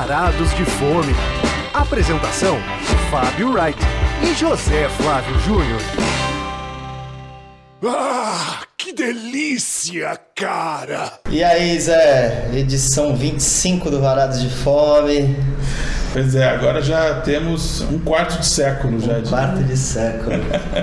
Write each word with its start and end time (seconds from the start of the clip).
Varados 0.00 0.54
de 0.54 0.64
Fome. 0.64 1.14
Apresentação: 1.74 2.56
Fábio 3.10 3.52
Wright 3.52 3.78
e 4.22 4.34
José 4.34 4.88
Flávio 4.88 5.38
Júnior. 5.40 5.80
Ah, 7.84 8.62
que 8.78 8.94
delícia, 8.94 10.18
cara! 10.34 11.20
E 11.28 11.44
aí, 11.44 11.78
Zé, 11.78 12.48
edição 12.54 13.14
25 13.14 13.90
do 13.90 14.00
Varados 14.00 14.40
de 14.40 14.48
Fome. 14.48 15.36
Pois 16.12 16.34
é, 16.34 16.48
agora 16.48 16.82
já 16.82 17.20
temos 17.20 17.82
um 17.82 17.98
quarto 18.00 18.40
de 18.40 18.46
século 18.46 18.96
um 18.96 19.00
já. 19.00 19.20
De... 19.20 19.28
quarto 19.28 19.62
de 19.62 19.76
século. 19.76 20.36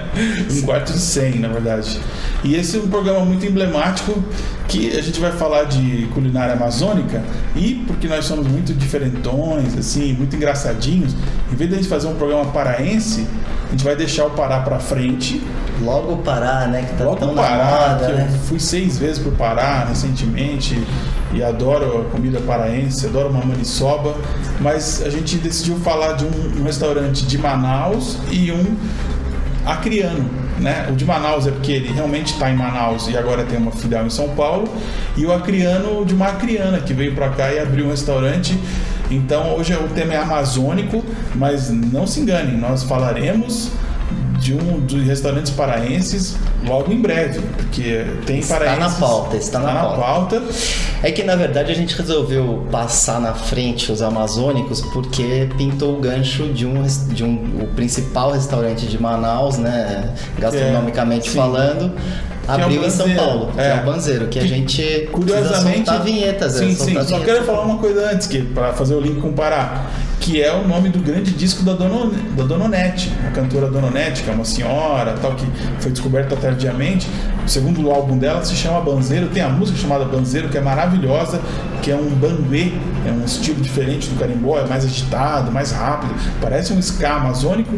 um 0.49 0.61
quarto 0.61 0.93
de 0.93 0.99
cem, 0.99 1.39
na 1.39 1.49
verdade. 1.49 1.99
E 2.45 2.55
esse 2.55 2.77
é 2.77 2.79
um 2.79 2.87
programa 2.87 3.25
muito 3.25 3.45
emblemático 3.45 4.23
que 4.69 4.97
a 4.97 5.01
gente 5.01 5.19
vai 5.19 5.33
falar 5.33 5.65
de 5.65 6.07
culinária 6.13 6.53
amazônica 6.53 7.21
e 7.55 7.83
porque 7.87 8.07
nós 8.07 8.23
somos 8.23 8.47
muito 8.47 8.73
diferentões, 8.73 9.77
assim, 9.77 10.13
muito 10.13 10.35
engraçadinhos, 10.35 11.13
em 11.51 11.55
vez 11.55 11.69
de 11.69 11.75
a 11.75 11.79
gente 11.79 11.89
fazer 11.89 12.07
um 12.07 12.15
programa 12.15 12.45
paraense, 12.51 13.27
a 13.67 13.71
gente 13.71 13.83
vai 13.83 13.95
deixar 13.95 14.25
o 14.25 14.29
Pará 14.31 14.61
para 14.61 14.79
frente. 14.79 15.45
Logo 15.81 16.13
o 16.13 16.17
Pará, 16.17 16.67
né? 16.67 16.87
Que 16.89 16.97
tá 16.97 17.03
Logo 17.03 17.17
tão 17.17 17.35
Pará, 17.35 17.89
moda, 17.91 18.05
que 18.05 18.13
né? 18.13 18.29
eu 18.31 18.39
fui 18.39 18.59
seis 18.59 18.97
vezes 18.97 19.19
pro 19.19 19.31
Pará 19.31 19.85
recentemente 19.85 20.81
e 21.33 21.43
adoro 21.43 22.01
a 22.01 22.11
comida 22.11 22.39
paraense, 22.39 23.05
adoro 23.05 23.29
uma 23.29 23.43
maniçoba, 23.43 24.15
mas 24.61 25.03
a 25.05 25.09
gente 25.09 25.37
decidiu 25.37 25.75
falar 25.77 26.13
de 26.13 26.23
um, 26.25 26.61
um 26.61 26.63
restaurante 26.63 27.25
de 27.25 27.37
Manaus 27.37 28.17
e 28.31 28.51
um 28.51 28.75
acriano. 29.65 30.29
Né? 30.59 30.87
O 30.89 30.95
de 30.95 31.05
Manaus 31.05 31.45
é 31.45 31.51
porque 31.51 31.71
ele 31.71 31.93
realmente 31.93 32.33
está 32.33 32.49
em 32.49 32.55
Manaus 32.55 33.07
e 33.07 33.15
agora 33.15 33.43
tem 33.43 33.59
uma 33.59 33.71
filial 33.71 34.05
em 34.05 34.09
São 34.09 34.29
Paulo, 34.29 34.67
e 35.15 35.25
o 35.25 35.31
acriano 35.31 36.03
de 36.03 36.15
uma 36.15 36.29
acriana 36.29 36.79
que 36.79 36.93
veio 36.93 37.13
para 37.13 37.29
cá 37.29 37.51
e 37.51 37.59
abriu 37.59 37.85
um 37.85 37.89
restaurante. 37.89 38.57
Então 39.09 39.55
hoje 39.55 39.73
o 39.73 39.87
tema 39.89 40.13
é 40.13 40.17
amazônico, 40.17 41.03
mas 41.35 41.69
não 41.69 42.05
se 42.05 42.19
enganem, 42.19 42.57
nós 42.57 42.83
falaremos 42.83 43.69
de 44.39 44.53
um 44.53 44.79
dos 44.79 45.03
restaurantes 45.03 45.51
paraenses 45.51 46.35
logo 46.65 46.91
em 46.93 47.01
breve, 47.01 47.39
porque 47.55 48.05
tem 48.25 48.37
Está 48.39 48.59
paraenses. 48.59 48.79
na 48.79 48.89
pauta, 49.07 49.35
está 49.35 49.59
na 49.59 49.73
tá 49.73 49.73
pauta. 49.83 50.39
pauta. 50.39 50.43
É 51.01 51.11
que 51.11 51.23
na 51.23 51.35
verdade 51.35 51.71
a 51.71 51.75
gente 51.75 51.95
resolveu 51.95 52.67
passar 52.71 53.19
na 53.19 53.33
frente 53.33 53.91
os 53.91 54.01
amazônicos 54.01 54.81
porque 54.93 55.49
pintou 55.57 55.97
o 55.97 55.99
gancho 56.01 56.47
de 56.53 56.65
um, 56.67 56.83
de 56.83 57.23
um 57.23 57.61
o 57.63 57.67
principal 57.75 58.31
restaurante 58.31 58.85
de 58.85 59.01
Manaus, 59.01 59.57
né, 59.57 60.13
gastronomicamente 60.37 61.29
É, 61.29 61.31
falando, 61.31 61.85
é 61.85 61.87
o 61.87 62.36
abriu 62.47 62.85
em 62.85 62.89
São 62.89 63.09
Paulo, 63.15 63.51
que 63.53 63.59
é 63.59 63.69
é. 63.69 63.81
o 63.81 63.85
Banzeiro, 63.85 64.27
que 64.27 64.39
a 64.39 64.41
Que, 64.41 64.47
gente 64.47 65.09
Curiosamente. 65.11 65.53
precisa 65.53 65.75
soltar 65.75 66.03
vinhetas, 66.03 66.55
é, 66.55 66.59
sim, 66.59 66.75
soltar 66.75 67.03
sim. 67.03 67.09
Só 67.09 67.19
quero 67.19 67.43
falar 67.43 67.61
uma 67.63 67.77
coisa 67.77 68.11
antes, 68.11 68.27
que 68.27 68.41
para 68.41 68.73
fazer 68.73 68.95
o 68.95 69.01
link 69.01 69.19
com 69.19 69.29
o 69.29 69.33
Pará, 69.33 69.87
que 70.19 70.41
é 70.41 70.53
o 70.53 70.67
nome 70.67 70.89
do 70.89 70.99
grande 70.99 71.31
disco 71.31 71.63
da 71.63 71.73
Dona, 71.73 72.11
da 72.35 72.43
Dona 72.43 72.65
a 72.65 73.31
cantora 73.31 73.67
Dona 73.69 73.89
que 74.11 74.29
é 74.29 74.33
uma 74.33 74.43
senhora, 74.43 75.15
tal, 75.21 75.35
que 75.35 75.45
foi 75.79 75.91
descoberta 75.91 76.35
tardiamente. 76.35 77.07
O 77.45 77.49
segundo 77.49 77.89
álbum 77.89 78.17
dela 78.17 78.43
se 78.43 78.55
chama 78.55 78.81
Banzeiro, 78.81 79.27
tem 79.27 79.41
a 79.41 79.49
música 79.49 79.77
chamada 79.77 80.03
Banzeiro, 80.05 80.49
que 80.49 80.57
é 80.57 80.61
maravilhosa, 80.61 81.39
que 81.81 81.91
é 81.91 81.95
um 81.95 82.09
banguê, 82.09 82.73
é 83.05 83.11
um 83.11 83.23
estilo 83.23 83.61
diferente 83.61 84.09
do 84.09 84.19
carimbó, 84.19 84.59
é 84.59 84.67
mais 84.67 84.83
agitado, 84.83 85.51
mais 85.51 85.71
rápido, 85.71 86.13
parece 86.41 86.73
um 86.73 86.79
ska 86.79 87.15
amazônico. 87.15 87.73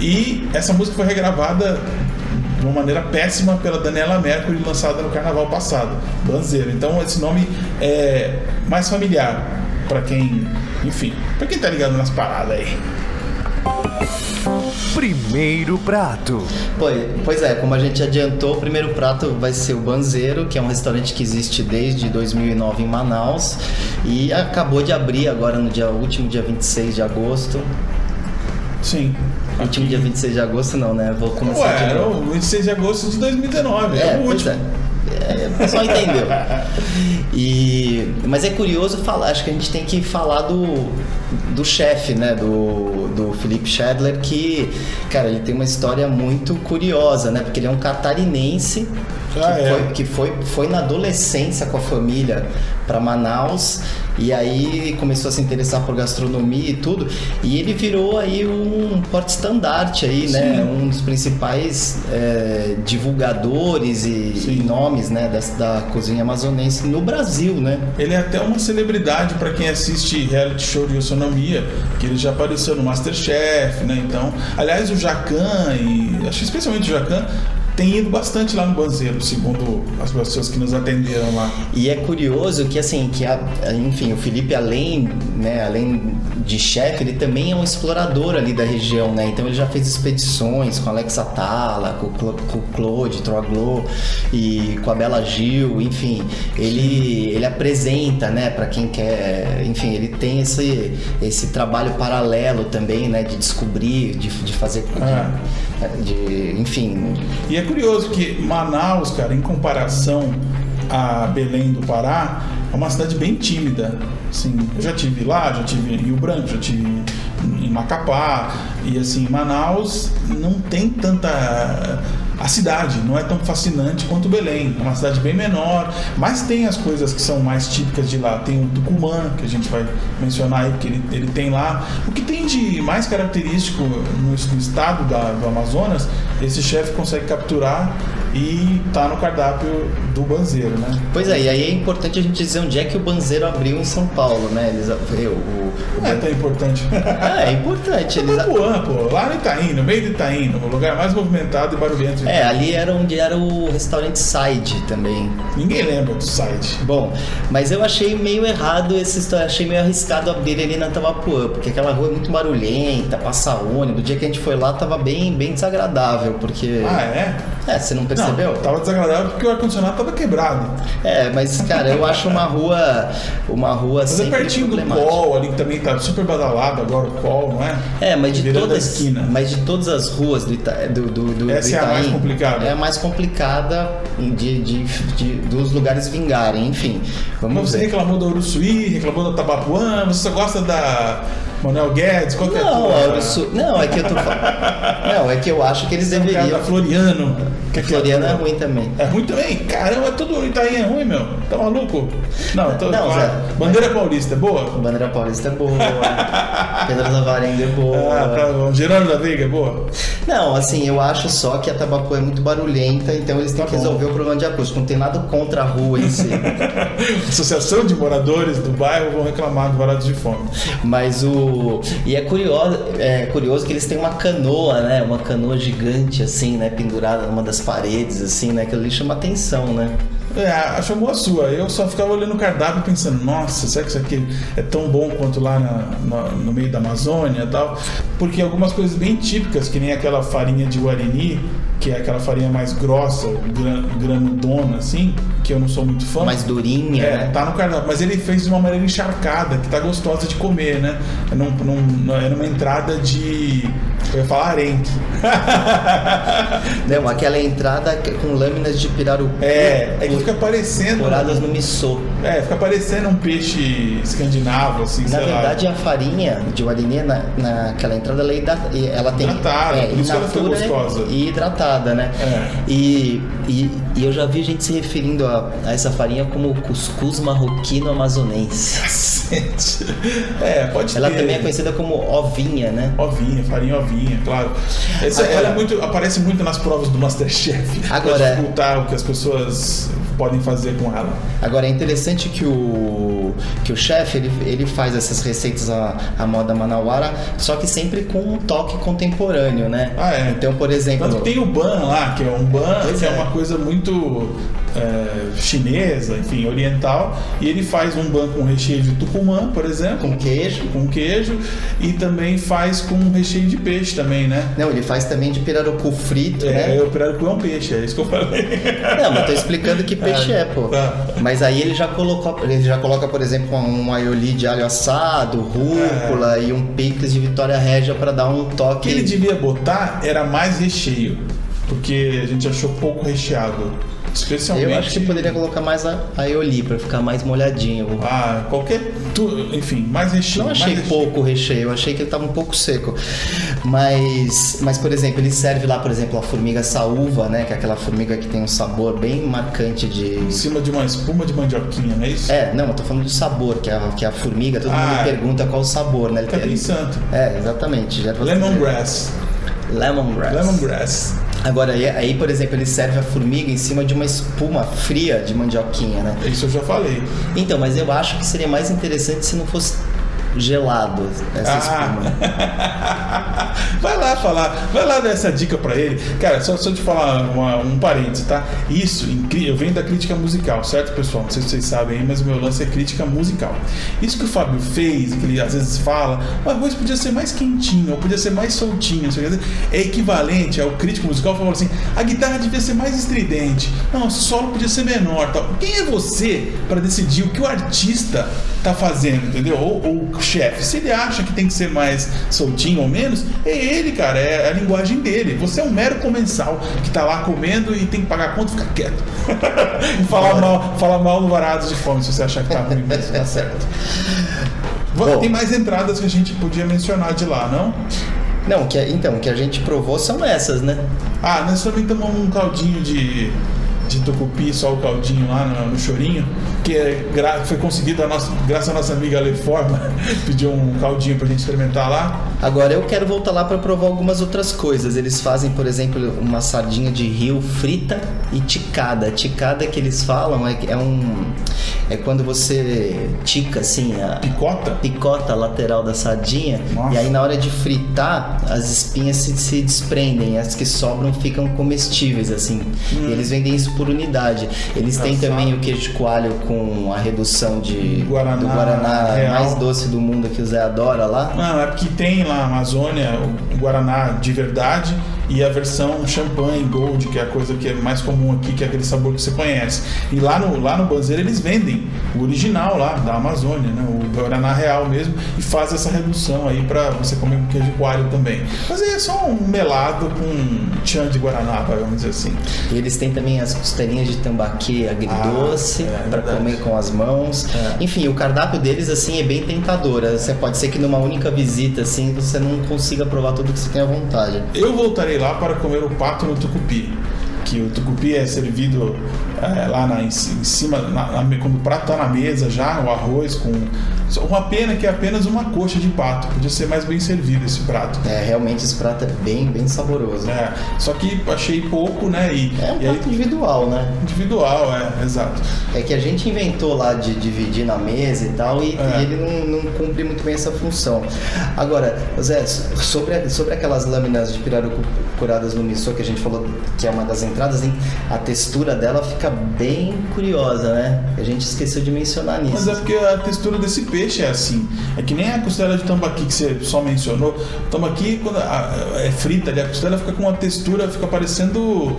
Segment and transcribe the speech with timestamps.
[0.00, 1.78] E essa música foi regravada
[2.62, 6.70] de uma maneira péssima pela Daniela Mercury, lançada no carnaval passado, Banzeiro.
[6.70, 7.48] Então esse nome
[7.80, 10.46] é mais familiar para quem,
[10.84, 12.78] enfim, para quem tá ligado nas paradas aí.
[14.94, 16.46] Primeiro prato.
[16.78, 20.56] Pois, pois é, como a gente adiantou, o primeiro prato vai ser o Banzeiro, que
[20.56, 23.58] é um restaurante que existe desde 2009 em Manaus
[24.04, 27.60] e acabou de abrir agora no dia último dia 26 de agosto.
[28.82, 29.16] Sim.
[29.60, 31.14] Último dia 26 de agosto não, né?
[31.18, 32.30] Vou começar Ué, de era novo.
[32.30, 34.50] o 26 de agosto de 2019, É, é, o último.
[34.50, 34.56] é.
[35.12, 36.26] É, o pessoal entendeu.
[37.34, 40.90] E, mas é curioso falar, acho que a gente tem que falar do,
[41.54, 42.34] do chefe, né?
[42.34, 44.70] Do, do Felipe Schadler, que,
[45.10, 47.40] cara, ele tem uma história muito curiosa, né?
[47.40, 48.86] Porque ele é um catarinense
[49.32, 49.68] que, Ah, é.
[49.70, 52.46] foi, que foi, foi na adolescência com a família
[52.86, 53.80] para Manaus
[54.18, 57.08] e aí começou a se interessar por gastronomia e tudo.
[57.42, 60.56] E ele virou aí um porte-estandarte aí, né?
[60.56, 60.62] Sim.
[60.62, 64.10] Um dos principais é, divulgadores e,
[64.48, 65.28] e nomes, né?
[65.28, 67.78] Dessa, da cozinha amazonense no Brasil, né?
[67.98, 71.64] Ele é até uma celebridade para quem assiste reality show de gastronomia,
[71.98, 74.02] que ele já apareceu no Masterchef, né?
[74.06, 77.26] Então, aliás, o Jacan e acho que especialmente o Jacan
[77.76, 81.50] tem ido bastante lá no Banzeiro, segundo as pessoas que nos atenderam lá.
[81.74, 83.40] E é curioso que assim, que a-
[83.74, 88.64] enfim, o Felipe além, né, além de chefe, ele também é um explorador ali da
[88.64, 89.26] região, né?
[89.28, 93.84] Então ele já fez expedições com Alex Atala, com, com o Claude Troaglo
[94.32, 96.22] e com a Bela Gil, enfim,
[96.58, 103.08] ele ele apresenta, né, para quem quer, enfim, ele tem esse esse trabalho paralelo também,
[103.08, 104.84] né, de descobrir, de, de fazer
[106.04, 107.14] de, de- enfim,
[107.48, 110.34] E é curioso que Manaus, cara, em comparação
[110.90, 112.42] a Belém do Pará,
[112.72, 113.98] é uma cidade bem tímida.
[114.28, 116.86] Assim, eu já tive lá, já tive em Rio Branco, já tive
[117.44, 118.52] em Macapá
[118.84, 122.02] e assim, Manaus não tem tanta
[122.40, 124.74] a cidade não é tão fascinante quanto Belém.
[124.76, 128.40] É uma cidade bem menor, mas tem as coisas que são mais típicas de lá.
[128.40, 129.86] Tem o Tucumã, que a gente vai
[130.20, 131.86] mencionar aí, porque ele, ele tem lá.
[132.08, 136.08] O que tem de mais característico no, no estado da- do Amazonas,
[136.40, 137.96] esse chefe consegue capturar
[138.34, 140.98] e tá no cardápio do banzeiro, né?
[141.12, 143.78] Pois é, e aí é importante a gente dizer onde é que o Banzeiro abriu
[143.78, 144.70] em São Paulo, né?
[144.72, 146.82] Eles, o, o, o é tão importante.
[147.22, 148.18] É, é importante.
[148.18, 151.78] Eles, Itapuã, pô, lá no Itaim, no meio do Itaim, no lugar mais movimentado e
[151.78, 152.26] barulhento.
[152.28, 155.30] é, ali era onde era o restaurante Side também.
[155.56, 156.78] Ninguém lembra do site.
[156.84, 157.12] Bom,
[157.50, 161.70] mas eu achei meio errado essa história, achei meio arriscado abrir ali na Tabapuã, porque
[161.70, 164.00] aquela rua é muito barulhenta, passa ônibus.
[164.00, 166.82] O dia que a gente foi lá tava bem, bem desagradável, porque.
[166.88, 167.36] Ah, é?
[167.66, 170.70] É, você não Não, tava desagradável porque o ar-condicionado tava quebrado.
[171.04, 173.10] É, mas cara, eu acho uma rua.
[173.48, 174.82] Uma rua Mas é sempre pertinho do.
[174.82, 177.76] Pol ali, que também tá super badalado agora, o Pol, não é?
[178.00, 179.26] É, mas de Virando todas, esquina.
[179.30, 181.98] mas de todas as ruas do, Ita, do, do, do Essa do é a mais
[182.00, 182.64] Itaim, complicada.
[182.64, 187.00] É a mais complicada de, de, de- dos lugares vingarem, enfim.
[187.40, 187.84] Vamos Mas você ver.
[187.86, 191.22] reclamou da Uruçuí, reclamou da Tabapuã, você só gosta da
[191.62, 195.12] Manuel Guedes, qual que é Não, tua- a Ursu- não, é que eu tô falando.
[195.14, 196.50] Não, é que eu acho que eles é um deveriam.
[196.58, 197.36] da Floriano.
[197.72, 198.92] Que que Floriano é ruim também.
[198.98, 199.56] É ruim também?
[199.60, 201.26] Caramba, tudo Itaim é ruim, meu.
[201.48, 202.06] Tá maluco?
[202.54, 203.10] Não, tô, Não.
[203.14, 203.30] Zé.
[203.56, 204.64] Bandeira Paulista é boa?
[204.72, 205.70] Bandeira Paulista é boa.
[206.86, 207.96] Pedro Lavarenga é boa.
[207.96, 208.74] Ah, tá bom.
[208.74, 209.86] Geraldo da Veiga é boa?
[210.26, 213.70] Não, assim, eu acho só que a Tabapu é muito barulhenta, então eles têm Tá
[213.70, 213.82] que bom.
[213.82, 214.80] resolver o problema de acústico.
[214.80, 216.28] Não tem nada contra a rua em si.
[217.28, 220.44] Associação de moradores do bairro vão reclamar do Varados de Fome.
[220.84, 221.30] Mas o.
[222.06, 225.02] E é curioso, é curioso que eles têm uma canoa, né?
[225.02, 226.70] Uma canoa gigante, assim, né?
[226.70, 228.62] Pendurada numa das paredes, assim, né?
[228.62, 229.96] Aquilo ali chama atenção, né?
[230.34, 231.44] É, chamou a sua.
[231.48, 234.26] Eu só ficava olhando o cardápio pensando, nossa, será que isso aqui
[234.56, 237.78] é tão bom quanto lá na- na- no meio da Amazônia e tal?
[238.18, 241.38] Porque algumas coisas bem típicas, que nem aquela farinha de Guarini,
[241.78, 246.24] que é aquela farinha mais grossa, gran, granudona, assim, que eu não sou muito fã.
[246.24, 247.30] Mais durinha, É, né?
[247.32, 250.80] tá no cardápio, mas ele fez de uma maneira encharcada, que tá gostosa de comer,
[250.80, 250.98] né?
[251.30, 253.68] É, num, num- é numa entrada de.
[254.12, 254.90] Eu ia falar arenque.
[256.88, 259.32] Não, aquela entrada com lâminas de pirarucu.
[259.40, 261.04] É, é que fica parecendo.
[261.04, 262.00] Coradas no missô.
[262.22, 265.26] É, fica parecendo um peixe escandinavo, assim, Na sei lá.
[265.40, 268.42] verdade, a farinha de Guarini, na, naquela entrada, ela, é
[268.94, 269.28] ela tem.
[269.28, 271.04] Hidratada, é, por isso que ela fica gostosa.
[271.08, 272.10] E hidratada, né?
[272.20, 272.50] É.
[272.68, 277.20] E, e, e eu já vi gente se referindo a, a essa farinha como cuscuz
[277.20, 278.82] marroquino amazonense.
[280.42, 281.16] É, pode Ela ter.
[281.16, 282.92] também é conhecida como ovinha, né?
[282.98, 284.50] Ovinha, farinha ovinha, claro.
[285.02, 287.80] Essa, Agora- ela é muito, aparece muito nas provas do Masterchef.
[287.90, 291.12] Agora- Pra dificultar o que as pessoas podem fazer com ela.
[291.40, 296.26] Agora é interessante que o que o chefe ele, ele faz essas receitas à, à
[296.26, 299.92] moda manauara, só que sempre com um toque contemporâneo, né?
[299.96, 300.30] Ah, é.
[300.36, 303.08] Então, por exemplo, Tanto tem o ban lá, que é um ban, Pois que é.
[303.08, 303.12] é.
[303.12, 304.28] uma coisa muito
[304.76, 307.18] é, chinesa, enfim, oriental.
[307.40, 309.98] E ele faz um ban com recheio de tucumã, por exemplo.
[310.08, 310.64] com queijo.
[310.72, 311.38] com queijo
[311.80, 314.46] e também faz com recheio de peixe também, né?
[314.58, 316.78] Não, ele faz também de pirarucu frito, É, né?
[316.78, 318.42] eu pirarucu é um peixe, é isso que eu falei.
[319.02, 320.68] Não, mas tô explicando que peixe é, pô.
[321.20, 325.40] Mas aí ele já colocou, ele já coloca, por exemplo, um aioli de alho assado,
[325.40, 328.88] rúcula e um picles de Vitória Régia pra dar um O toque.
[328.88, 331.18] que ele devia botar era mais recheio,
[331.68, 333.72] porque a gente achou pouco recheado.
[334.14, 334.70] Especialmente.
[334.70, 337.98] Eu acho que poderia colocar mais a aioli pra ficar mais molhadinho.
[338.02, 338.92] Ah, qualquer.
[339.14, 340.44] Tu, enfim, mais recheio.
[340.44, 340.88] Não achei recheio.
[340.88, 342.94] pouco recheio, eu achei que ele tava um pouco seco.
[343.64, 347.44] Mas, mas por exemplo, ele serve lá, por exemplo, a formiga saúva, né?
[347.44, 350.14] Que é aquela formiga que tem um sabor bem marcante de.
[350.16, 352.30] Em cima de uma espuma de mandioquinha, não é isso?
[352.30, 354.72] É, não, eu tô falando do sabor, que é a, que é a formiga, todo
[354.72, 356.22] mundo Ah, pergunta qual o sabor, né?
[356.22, 356.98] Ele Capim Santo.
[357.12, 358.02] É, exatamente.
[358.02, 359.10] Já Lemongrass.
[359.72, 360.34] Lemongrass.
[360.34, 361.14] Lemongrass.
[361.44, 365.34] Agora, aí, por exemplo, ele serve a formiga em cima de uma espuma fria de
[365.34, 366.16] mandioquinha, né?
[366.26, 367.02] Isso eu já falei.
[367.34, 369.76] Então, mas eu acho que seria mais interessante se não fosse
[370.36, 372.02] gelado essa espuma.
[372.22, 373.52] Ah.
[373.80, 376.00] vai lá falar, vai lá dar essa dica pra ele.
[376.20, 378.44] Cara, só, só te falar uma- um parênteses, tá?
[378.70, 381.24] Isso, eu venho da crítica musical, certo, pessoal?
[381.24, 383.54] Não sei se vocês sabem aí, mas o meu lance é crítica musical.
[384.00, 387.32] Isso que o Fábio fez, que ele às vezes fala, o arroz podia ser mais
[387.32, 389.08] quentinho, ou podia ser mais soltinho,
[389.72, 394.10] é equivalente ao crítico musical falando assim, a guitarra devia ser mais estridente, não, o
[394.10, 395.48] solo podia ser menor, tal.
[395.60, 398.28] Quem é você para decidir o que o artista
[398.62, 399.56] tá fazendo, entendeu?
[399.58, 403.24] Ou, ou o chefe, se ele acha que tem que ser mais soltinho ou menos,
[403.44, 405.34] é ele, cara, é a linguagem dele.
[405.40, 408.52] Você é um mero comensal que tá lá comendo e tem que pagar a conta,
[408.52, 409.02] fica quieto.
[410.00, 412.82] e falar mal, falar mal no varados de fome se você achar que tá ruim
[412.82, 413.66] mesmo, tá certo.
[414.94, 415.18] Bom.
[415.18, 417.74] Tem mais entradas que a gente podia mencionar de lá, não?
[418.46, 420.78] Não, que, então, o que a gente provou são essas, né?
[421.22, 423.32] Ah, nós também tomamos um caldinho de,
[423.88, 426.26] de tucupi, só o caldinho lá no, no chorinho,
[426.62, 427.04] que é,
[427.44, 429.80] foi conseguido a nossa, graças à nossa amiga Leforma,
[430.26, 432.28] pediu um caldinho pra gente experimentar lá.
[432.40, 434.96] Agora eu quero voltar lá para provar algumas outras coisas.
[434.96, 438.00] Eles fazem, por exemplo, uma sardinha de rio frita
[438.32, 439.10] e ticada.
[439.10, 441.32] Ticada que eles falam é, é um
[441.90, 444.70] é quando você tica assim a Picota?
[444.72, 446.94] picota a lateral da sardinha Nossa.
[446.94, 451.48] e aí na hora de fritar as espinhas se, se desprendem, as que sobram ficam
[451.48, 452.62] comestíveis assim.
[452.92, 454.48] E eles vendem isso por unidade.
[454.74, 455.38] Eles têm Engraçado.
[455.38, 456.51] também o queijo de coalho com
[456.92, 459.34] a redução de Guaraná do guaraná real.
[459.34, 461.32] mais doce do mundo que o Zé adora lá.
[461.36, 463.10] Não, é porque tem lá na Amazônia
[463.52, 464.94] o Guaraná de verdade
[465.28, 468.64] e a versão champanhe gold, que é a coisa que é mais comum aqui, que
[468.64, 469.82] é aquele sabor que você conhece.
[470.10, 473.82] E lá no, lá no Banzeiro eles vendem o original lá da Amazônia, né?
[473.88, 478.08] o Guaraná real mesmo, e faz essa redução aí para você comer com queijo coalho
[478.10, 478.42] também.
[478.68, 482.36] Mas aí é só um melado com tchan de Guaraná, vamos dizer assim.
[482.70, 486.90] E eles têm também as costelinhas de tambaqui agridoce Ah, é, para comer com as
[486.90, 487.46] mãos.
[487.54, 487.82] É.
[487.82, 490.02] Enfim, o cardápio deles assim é bem tentador.
[490.02, 493.70] Você pode ser que numa única visita assim você não consiga provar tudo que você
[493.70, 494.42] tem à vontade.
[494.54, 496.92] Eu voltarei lá para comer o pato no tucupi.
[497.44, 498.96] Que o tucupi é servido
[499.42, 502.48] é, lá na- em, ci- em cima, na- na- quando o prato está na mesa
[502.50, 503.52] já, o arroz com.
[504.28, 506.28] Uma pena que é apenas uma coxa de pato.
[506.28, 507.98] Podia ser mais bem servido esse prato.
[508.06, 510.28] É, realmente esse prato é bem, bem saboroso.
[510.28, 512.30] É, É, só que achei pouco, né?
[512.34, 513.90] E, um e aí, prato individual, né?
[514.02, 515.40] individual, é, exato.
[515.74, 518.98] É que a gente inventou lá de dividir na mesa e tal, e, É.
[519.00, 521.02] e ele não, não cumpre muito bem essa função.
[521.56, 524.82] Agora, Zé, sobre, sobre aquelas lâminas de pirarucu
[525.18, 526.44] curadas no miso que a gente falou
[526.76, 527.72] que é uma das entradas, hein?
[528.10, 531.04] a textura dela fica bem curiosa, né?
[531.18, 532.54] A gente esqueceu de mencionar nisso.
[532.54, 534.68] Mas é porque a textura desse peixe é assim.
[534.96, 537.30] É que nem a costela de tambaqui que você só mencionou.
[537.30, 541.96] O tambaqui, quando a- é frita ali, a costela fica com uma textura, fica parecendo.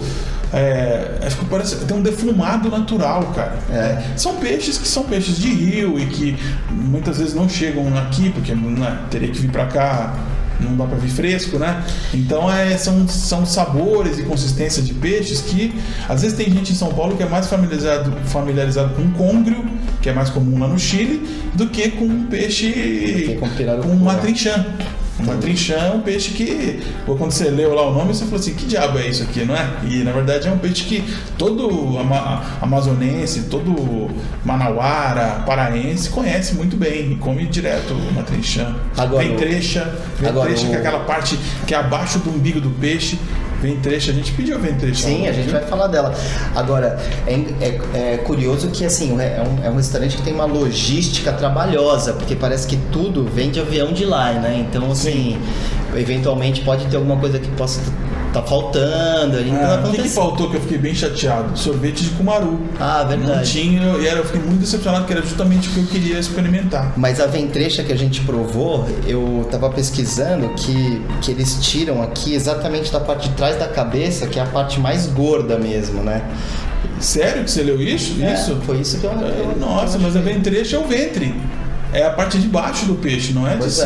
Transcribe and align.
É, 0.53 1.17
é, 1.21 1.29
fica 1.31 1.45
parecendo 1.45 1.85
tem 1.85 1.97
um 1.97 2.01
defumado 2.03 2.69
natural, 2.69 3.23
cara. 3.35 3.57
É. 3.71 4.03
São 4.15 4.35
peixes 4.35 4.77
que 4.77 4.87
são 4.87 5.03
peixes 5.03 5.37
de 5.37 5.49
rio 5.49 5.97
e 5.99 6.05
que 6.05 6.37
muitas 6.69 7.17
vezes 7.17 7.33
não 7.33 7.49
chegam 7.49 7.87
aqui, 7.97 8.29
porque 8.29 8.53
né, 8.53 8.99
teria 9.09 9.29
que 9.29 9.39
vir 9.39 9.49
pra 9.49 9.65
cá. 9.65 10.13
Não 10.59 10.75
dá 10.75 10.85
pra 10.85 10.97
vir 10.97 11.09
fresco, 11.09 11.57
né? 11.57 11.83
Então 12.13 12.51
é, 12.51 12.77
são, 12.77 13.07
são 13.07 13.45
sabores 13.45 14.19
e 14.19 14.23
consistência 14.23 14.81
de 14.81 14.93
peixes 14.93 15.41
que 15.41 15.73
às 16.07 16.21
vezes 16.21 16.37
tem 16.37 16.51
gente 16.51 16.71
em 16.71 16.75
São 16.75 16.93
Paulo 16.93 17.17
que 17.17 17.23
é 17.23 17.27
mais 17.27 17.47
familiarizado, 17.47 18.13
familiarizado 18.25 18.93
com 18.95 19.09
côngrio, 19.11 19.65
que 20.01 20.09
é 20.09 20.13
mais 20.13 20.29
comum 20.29 20.59
lá 20.59 20.67
no 20.67 20.79
Chile, 20.79 21.27
do 21.53 21.67
que 21.67 21.89
com 21.91 22.05
um 22.05 22.25
peixe 22.25 23.37
com 23.39 23.47
com 23.81 23.89
uma 23.89 24.15
trinchã. 24.15 24.65
Uma 25.19 25.35
trinchã 25.35 25.75
é 25.75 25.91
um 25.91 26.01
peixe 26.01 26.31
que, 26.31 26.81
quando 27.05 27.31
você 27.31 27.45
leu 27.49 27.73
lá 27.75 27.87
o 27.87 27.93
nome, 27.93 28.13
você 28.15 28.25
falou 28.25 28.39
assim: 28.39 28.55
que 28.55 28.65
diabo 28.65 28.97
é 28.97 29.07
isso 29.07 29.21
aqui, 29.23 29.45
não 29.45 29.55
é? 29.55 29.69
E 29.87 29.97
na 30.03 30.11
verdade 30.11 30.47
é 30.47 30.51
um 30.51 30.57
peixe 30.57 30.83
que 30.85 31.03
todo 31.37 31.97
ama 31.99 32.41
amazonense, 32.59 33.43
todo 33.43 34.09
manauara, 34.43 35.43
paraense 35.45 36.09
conhece 36.09 36.55
muito 36.55 36.75
bem 36.75 37.11
e 37.11 37.15
come 37.15 37.45
direto 37.45 37.93
uma 37.93 38.23
trinchã. 38.23 38.75
Agora, 38.97 39.23
vem 39.23 39.33
o- 39.35 39.37
trecha, 39.37 39.93
vem 40.19 40.29
agora, 40.29 40.49
trecha, 40.49 40.67
que 40.67 40.73
é 40.73 40.77
aquela 40.77 40.99
parte 41.01 41.39
que 41.67 41.73
é 41.73 41.77
abaixo 41.77 42.19
do 42.19 42.29
umbigo 42.29 42.59
do 42.59 42.69
peixe. 42.71 43.17
Vem 43.63 43.77
trecha, 43.77 44.11
a 44.11 44.13
gente 44.13 44.33
pediu 44.33 44.59
vem 44.59 44.75
trecha. 44.75 45.07
Sim, 45.07 45.23
lá, 45.23 45.29
a 45.29 45.31
gente 45.31 45.49
vai 45.49 45.61
falar 45.61 45.87
dela. 45.87 46.13
Agora, 46.53 46.99
é, 47.25 47.33
é- 47.61 47.79
é 48.13 48.17
curioso 48.17 48.67
que 48.67 48.83
assim, 48.83 49.17
é 49.21 49.41
um, 49.41 49.65
é 49.65 49.69
um 49.69 49.77
restaurante 49.77 50.17
que 50.17 50.21
tem 50.21 50.33
uma 50.33 50.43
logística 50.43 51.31
trabalhosa, 51.31 52.11
porque 52.11 52.35
parece 52.35 52.67
que 52.67 52.75
tudo 52.91 53.23
vem 53.23 53.49
de 53.51 53.61
avião 53.61 53.93
de 53.93 54.03
lá, 54.03 54.33
né? 54.33 54.65
Então, 54.69 54.91
assim, 54.91 55.37
eventualmente 55.95 56.59
pode 56.59 56.85
ter 56.87 56.97
alguma 56.97 57.15
coisa 57.17 57.39
que 57.39 57.47
possa 57.51 57.79
estar 58.39 58.41
faltando. 58.49 59.39
Então, 59.39 59.57
Ah, 59.61 59.83
o 59.87 59.91
que, 59.91 60.01
que 60.03 60.09
faltou 60.09 60.49
que 60.49 60.57
eu 60.57 60.61
fiquei 60.61 60.77
bem 60.77 60.93
chateado? 60.95 61.57
Sorvete 61.57 62.03
de 62.03 62.09
cumaru. 62.11 62.59
Ah, 62.79 62.99
Não 63.09 63.17
verdade. 63.17 63.51
tinha, 63.51 63.81
e 63.99 64.07
era, 64.07 64.19
eu 64.19 64.25
fiquei 64.25 64.41
muito 64.41 64.61
decepcionado, 64.61 65.05
que 65.05 65.13
era 65.13 65.21
justamente 65.21 65.69
o 65.69 65.71
que 65.71 65.79
eu 65.79 65.85
queria 65.85 66.19
experimentar. 66.19 66.93
Mas 66.97 67.19
a 67.19 67.27
ventrecha 67.27 67.83
que 67.83 67.91
a 67.91 67.97
gente 67.97 68.21
provou, 68.21 68.87
eu 69.07 69.47
tava 69.51 69.69
pesquisando 69.69 70.49
que, 70.55 71.01
que 71.21 71.31
eles 71.31 71.57
tiram 71.61 72.01
aqui 72.01 72.33
exatamente 72.33 72.91
da 72.91 72.99
parte 72.99 73.29
de 73.29 73.35
trás 73.35 73.57
da 73.57 73.67
cabeça, 73.67 74.27
que 74.27 74.39
é 74.39 74.41
a 74.41 74.47
parte 74.47 74.79
mais 74.79 75.07
gorda 75.07 75.57
mesmo, 75.57 76.01
né? 76.01 76.21
Sério 76.99 77.43
que 77.43 77.51
você 77.51 77.63
leu 77.63 77.81
isso? 77.81 78.15
É, 78.21 78.33
isso? 78.33 78.55
Foi 78.65 78.77
isso 78.77 78.97
que 78.99 79.05
eu. 79.05 79.11
É, 79.11 79.15
eu- 79.39 79.57
Nossa, 79.59 79.97
mas 79.99 80.15
a 80.15 80.21
ventrecha 80.21 80.75
é 80.75 80.79
o 80.79 80.85
ventre. 80.85 81.33
É 81.91 82.03
a 82.05 82.09
parte 82.09 82.39
de 82.39 82.47
baixo 82.47 82.85
do 82.85 82.95
peixe, 82.95 83.33
não 83.33 83.47
é 83.47 83.51
de 83.51 83.57
Pois 83.59 83.77
é. 83.79 83.83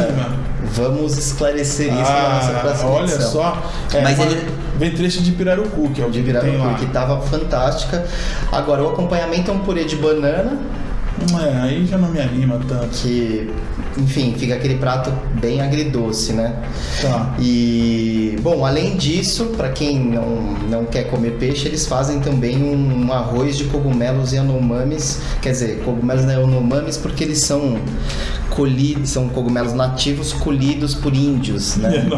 Vamos 0.73 1.17
esclarecer 1.17 1.87
isso 1.87 2.11
na 2.11 2.29
nossa 2.29 2.51
Ah, 2.51 2.59
próxima 2.61 2.89
olha 2.91 3.03
edição. 3.05 3.31
só. 3.31 3.63
É 3.93 4.01
Mas 4.01 4.19
ele- 4.19 4.47
ventrecha 4.77 5.21
de 5.21 5.31
pirarucu, 5.31 5.89
que 5.89 6.01
é 6.01 6.05
o 6.05 6.11
De 6.11 6.21
que 6.21 6.33
tem 6.33 6.57
lá. 6.57 6.73
que 6.75 6.85
tava 6.87 7.19
fantástica. 7.21 8.05
Agora, 8.51 8.83
o 8.83 8.89
acompanhamento 8.89 9.49
é 9.49 9.53
um 9.53 9.59
purê 9.59 9.85
de 9.85 9.95
banana, 9.95 10.57
É, 11.39 11.61
aí 11.61 11.85
já 11.85 11.97
não 11.97 12.09
me 12.09 12.19
anima 12.19 12.59
tanto. 12.67 12.97
que, 12.97 13.49
enfim, 13.97 14.35
fica 14.37 14.55
aquele 14.55 14.75
prato 14.75 15.11
bem 15.39 15.61
agridoce, 15.61 16.33
né? 16.33 16.55
Tá. 17.01 17.35
E, 17.39 18.37
bom, 18.41 18.65
além 18.65 18.95
disso, 18.95 19.45
para 19.57 19.69
quem 19.69 19.99
não, 19.99 20.25
não 20.69 20.85
quer 20.85 21.05
comer 21.05 21.31
peixe, 21.31 21.67
eles 21.67 21.85
fazem 21.85 22.19
também 22.19 22.57
um, 22.63 23.11
arroz 23.11 23.57
de 23.57 23.65
cogumelos 23.65 24.33
e 24.33 24.37
anomames. 24.37 25.21
Quer 25.41 25.51
dizer, 25.51 25.83
cogumelos 25.83 26.25
e 26.25 26.31
anomames 26.31 26.97
porque 26.97 27.23
eles 27.23 27.39
são 27.39 27.79
colhidos, 28.49 29.11
são 29.11 29.29
cogumelos 29.29 29.73
nativos 29.73 30.33
colhidos 30.33 30.95
por 30.95 31.13
índios, 31.15 31.77
né? 31.77 32.07